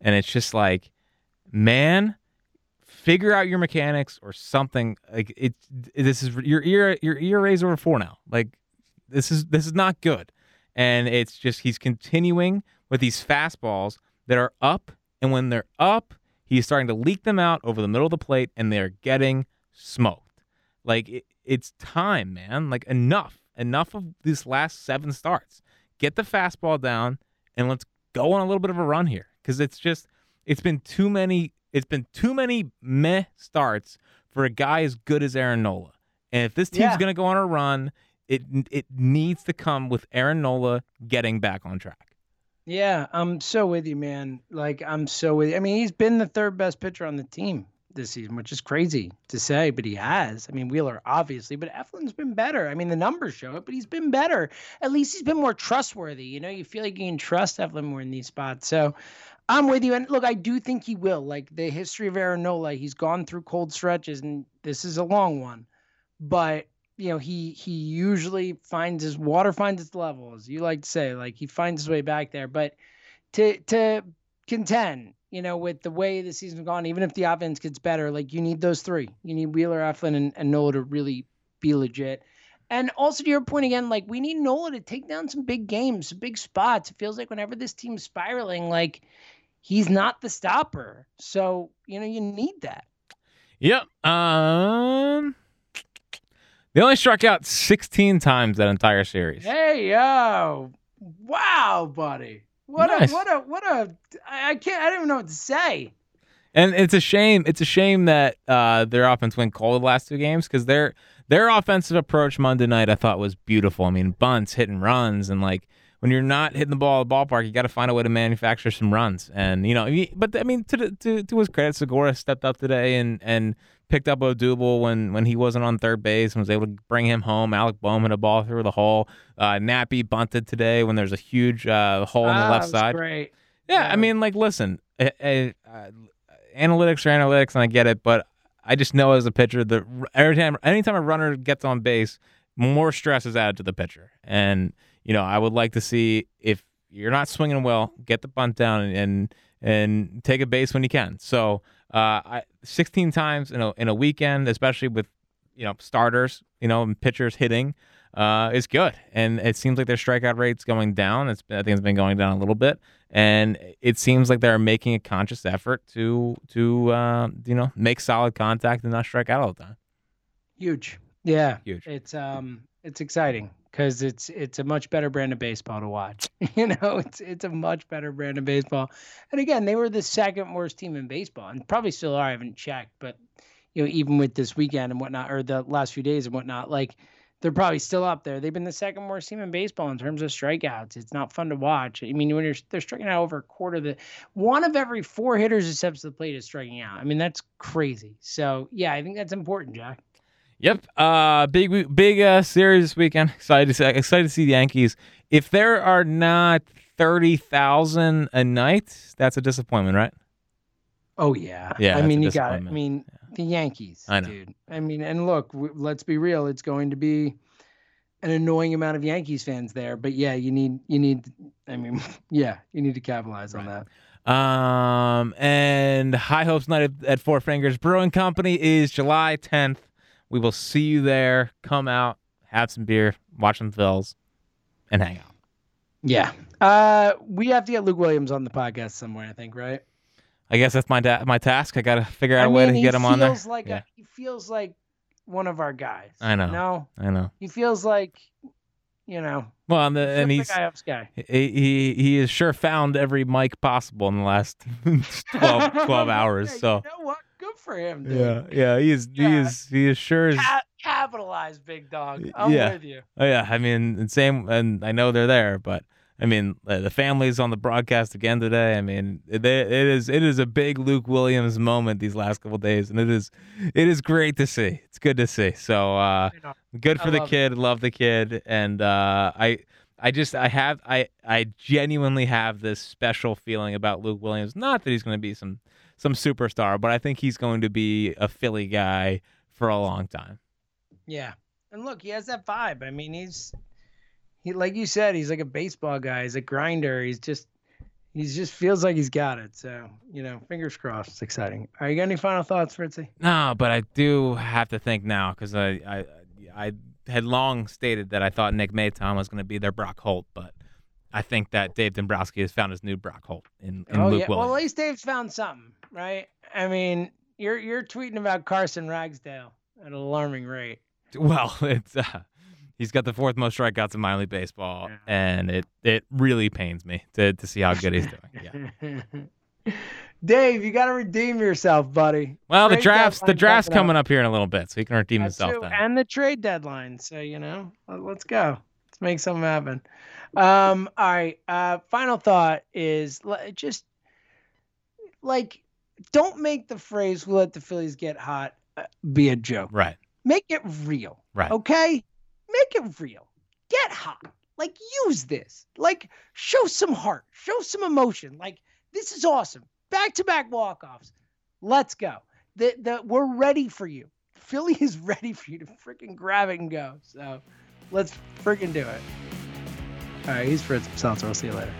[0.00, 0.90] and it's just like,
[1.50, 2.16] man,
[2.92, 4.96] figure out your mechanics or something.
[5.12, 5.54] Like it,
[5.94, 8.18] this is your ear your ERA's over four now.
[8.30, 8.48] Like
[9.08, 10.32] this is this is not good,
[10.76, 16.14] and it's just he's continuing with these fastballs that are up, and when they're up,
[16.44, 19.46] he's starting to leak them out over the middle of the plate, and they're getting
[19.72, 20.42] smoked.
[20.84, 22.70] Like it, it's time, man.
[22.70, 25.62] Like enough, enough of these last seven starts.
[25.98, 27.18] Get the fastball down,
[27.56, 30.06] and let's go on a little bit of a run here, because it's just
[30.46, 31.52] it's been too many.
[31.72, 33.98] It's been too many meh starts
[34.30, 35.92] for a guy as good as Aaron Nola.
[36.32, 36.98] And if this team's Yeah.
[36.98, 37.92] gonna go on a run,
[38.28, 42.16] it it needs to come with Aaron Nola getting back on track.
[42.64, 44.40] Yeah, I'm so with you, man.
[44.50, 45.56] Like I'm so with you.
[45.56, 48.62] I mean, he's been the third best pitcher on the team this season, which is
[48.62, 50.48] crazy to say, but he has.
[50.48, 52.68] I mean, Wheeler obviously, but Eflin's been better.
[52.68, 54.48] I mean, the numbers show it, but he's been better.
[54.80, 56.24] At least he's been more trustworthy.
[56.24, 58.66] You know, you feel like you can trust Eflin more in these spots.
[58.66, 58.94] So
[59.52, 59.92] I'm with you.
[59.92, 61.20] And look, I do think he will.
[61.20, 65.04] Like the history of Aaron Nola, he's gone through cold stretches, and this is a
[65.04, 65.66] long one.
[66.18, 70.82] But you know, he he usually finds his water finds its level, as you like
[70.82, 71.14] to say.
[71.14, 72.48] Like he finds his way back there.
[72.48, 72.76] But
[73.34, 74.02] to to
[74.48, 78.10] contend, you know, with the way the season's gone, even if the offense gets better,
[78.10, 79.10] like you need those three.
[79.22, 81.26] You need Wheeler, Eflin, and, and Nola to really
[81.60, 82.22] be legit.
[82.70, 85.66] And also to your point again, like we need Nola to take down some big
[85.66, 86.90] games, some big spots.
[86.90, 89.02] It feels like whenever this team's spiraling, like
[89.62, 91.06] he's not the stopper.
[91.18, 92.84] So, you know, you need that.
[93.60, 93.84] Yep.
[94.04, 95.34] Um,
[96.74, 99.44] they only struck out 16 times that entire series.
[99.44, 100.72] Hey yo.
[101.00, 102.42] Wow, buddy.
[102.66, 103.10] What Nice.
[103.10, 103.96] a what a what a
[104.28, 105.92] I can't I don't even know what to say.
[106.54, 107.44] And it's a shame.
[107.46, 110.94] It's a shame that uh, their offense went cold the last two games because their
[111.28, 113.84] their offensive approach Monday night I thought was beautiful.
[113.86, 115.66] I mean, bunts, hitting runs, and like
[116.02, 118.02] when you're not hitting the ball at the ballpark, you got to find a way
[118.02, 119.30] to manufacture some runs.
[119.32, 122.44] And you know, he- but I mean, to the, to to his credit, Segura stepped
[122.44, 123.54] up today and and
[123.88, 127.06] picked up Odubel when when he wasn't on third base and was able to bring
[127.06, 127.54] him home.
[127.54, 129.08] Alec Bohm hit a ball through the hole.
[129.38, 132.78] Uh, Nappy bunted today when there's a huge uh, hole on the Ah, left that
[132.78, 132.94] side.
[132.96, 133.32] Great.
[133.68, 133.92] Yeah, Yeah.
[133.92, 135.06] I mean, like, listen, uh,
[136.56, 138.26] analytics are analytics, and I get it, but
[138.64, 139.84] I just know as a pitcher that
[140.14, 142.18] every time, anytime a runner gets on base,
[142.56, 144.72] more stress is added to the pitcher, and
[145.04, 147.92] you know, I would like to see if you're not swinging well.
[148.04, 151.18] Get the bunt down and and, and take a base when you can.
[151.18, 155.06] So uh, I, 16 times in a in a weekend, especially with
[155.54, 157.74] you know starters, you know, and pitchers hitting,
[158.14, 158.94] uh, is good.
[159.12, 161.28] And it seems like their strikeout rate's going down.
[161.28, 162.78] It's I think it's been going down a little bit,
[163.10, 168.00] and it seems like they're making a conscious effort to to uh, you know make
[168.00, 169.76] solid contact and not strike out all the time.
[170.58, 171.86] Huge, yeah, huge.
[171.86, 176.28] It's um, it's exciting because it's it's a much better brand of baseball to watch.
[176.54, 178.90] you know, it's it's a much better brand of baseball.
[179.32, 182.28] And again, they were the second worst team in baseball, and probably still are.
[182.28, 183.18] I haven't checked, but
[183.74, 186.70] you know, even with this weekend and whatnot, or the last few days and whatnot,
[186.70, 186.94] like
[187.40, 188.38] they're probably still up there.
[188.38, 190.96] They've been the second worst team in baseball in terms of strikeouts.
[190.96, 192.02] It's not fun to watch.
[192.04, 193.96] I mean, when you're they're striking out over a quarter of the
[194.34, 196.98] one of every four hitters who steps to the plate is striking out.
[196.98, 198.16] I mean, that's crazy.
[198.20, 199.98] So yeah, I think that's important, Jack.
[200.62, 200.86] Yep.
[200.96, 203.30] Uh, big big uh, series this weekend.
[203.30, 204.96] Excited to see, excited to see the Yankees.
[205.30, 206.62] If there are not
[206.96, 210.14] thirty thousand a night, that's a disappointment, right?
[211.18, 211.72] Oh yeah.
[211.78, 211.98] Yeah.
[211.98, 212.66] I mean, you got it.
[212.66, 213.04] I mean,
[213.34, 214.28] the Yankees, I know.
[214.28, 214.54] dude.
[214.70, 216.46] I mean, and look, w- let's be real.
[216.46, 217.34] It's going to be
[218.22, 221.24] an annoying amount of Yankees fans there, but yeah, you need you need.
[221.66, 222.00] I mean,
[222.30, 223.86] yeah, you need to capitalize on that.
[224.32, 229.78] Um, and High Hopes Night at, at Four Fingers Brewing Company is July 10th.
[230.32, 231.50] We will see you there.
[231.62, 234.14] Come out, have some beer, watch some Phils,
[234.90, 235.26] and hang out.
[236.02, 236.32] Yeah.
[236.60, 239.28] Uh, we have to get Luke Williams on the podcast somewhere.
[239.28, 239.82] I think, right?
[240.50, 241.76] I guess that's my da- my task.
[241.76, 243.36] I got to figure out I a way mean, to get him on there.
[243.46, 243.78] Like Yeah.
[243.78, 244.72] a, he feels like
[245.26, 246.10] one of our guys.
[246.20, 246.46] I know.
[246.50, 247.30] No, I know.
[247.38, 248.18] he feels like,
[249.06, 251.10] you know, Well, and, the, and he's guy.
[251.14, 256.50] he, he he has sure found every mic possible in the last 12, 12 hours.
[256.52, 257.18] Yeah, So you know what?
[257.42, 258.16] Good for him, dude.
[258.18, 260.36] yeah, yeah, he is he is he is sure is.
[260.36, 262.24] Ca- capitalize, big dog.
[262.36, 262.72] I'm Yeah.
[262.72, 263.02] with you.
[263.18, 265.84] Oh yeah, I mean, and same, and I know they're there, but
[266.20, 268.78] I mean, uh, the family's on the broadcast again today.
[268.78, 272.58] I mean, it, it is it is a big Luke Williams moment these last couple
[272.58, 273.30] days, and it is
[273.74, 274.80] it is great to see.
[274.84, 275.50] It's good to see.
[275.52, 276.30] So uh,
[276.80, 277.30] good I for the love it.
[277.30, 277.58] kid.
[277.58, 279.58] Love the kid, and uh, I.
[280.04, 284.56] I just I have I I genuinely have this special feeling about Luke Williams.
[284.56, 285.60] Not that he's going to be some
[286.02, 289.20] some superstar, but I think he's going to be a Philly guy
[289.52, 290.40] for a long time.
[291.06, 291.34] Yeah.
[291.70, 292.82] And look, he has that vibe.
[292.82, 293.52] I mean, he's
[294.42, 296.24] he like you said, he's like a baseball guy.
[296.24, 297.04] He's a grinder.
[297.04, 297.46] He's just
[298.12, 299.54] he's just feels like he's got it.
[299.54, 301.10] So, you know, fingers crossed.
[301.10, 301.68] It's exciting.
[301.78, 303.08] Are you got any final thoughts, Fritzy?
[303.20, 306.04] No, but I do have to think now because I, I
[306.54, 306.72] I
[307.06, 310.26] had long stated that I thought Nick Maton was going to be their Brock Holt,
[310.34, 310.52] but
[311.12, 314.20] I think that Dave Dombrowski has found his new Brock Holt in, in oh Luke
[314.20, 314.26] yeah.
[314.28, 316.26] Well, at least Dave's found something, right?
[316.54, 320.78] I mean, you're you're tweeting about Carson Ragsdale at an alarming rate.
[321.16, 322.22] Well, it's uh,
[322.78, 324.96] he's got the fourth most strikeouts in minor league baseball, Yeah.
[325.06, 328.72] and it it really pains me to to see how good he's doing.
[328.82, 329.22] Yeah.
[330.24, 332.36] Dave, you got to redeem yourself, buddy.
[332.48, 334.06] Well, the drafts the draft's coming up.
[334.06, 335.72] here in a little bit, so he can redeem That himself too, then.
[335.72, 336.98] and the trade deadline.
[337.00, 338.58] So you know, let- let's go.
[338.86, 339.82] Let's make something happen.
[340.36, 341.38] Um, all right.
[341.46, 343.20] Uh, final thought is
[343.54, 343.84] just
[345.22, 345.62] like
[346.12, 349.70] don't make the phrase "we'll let the Phillies get hot" uh, be a joke.
[349.72, 351.22] Right, Make it real.
[351.34, 351.50] right.
[351.50, 352.02] Okay,
[352.50, 353.28] make it real.
[353.68, 354.24] Get hot.
[354.58, 354.76] Like
[355.06, 355.66] use this.
[355.76, 357.24] Like show some heart.
[357.32, 358.38] Show some emotion.
[358.38, 358.58] Like
[358.92, 359.64] this is awesome.
[359.90, 361.12] Back to back walk offs.
[361.60, 362.16] Let's go.
[362.56, 364.08] The, the, we're ready for you.
[364.34, 366.94] Philly is ready for you to freaking grab it and go.
[367.02, 367.40] So
[367.90, 368.12] let's
[368.44, 369.00] freaking do it.
[370.26, 371.26] All right, he's Fritz Seltzer.
[371.26, 371.72] We'll see you later.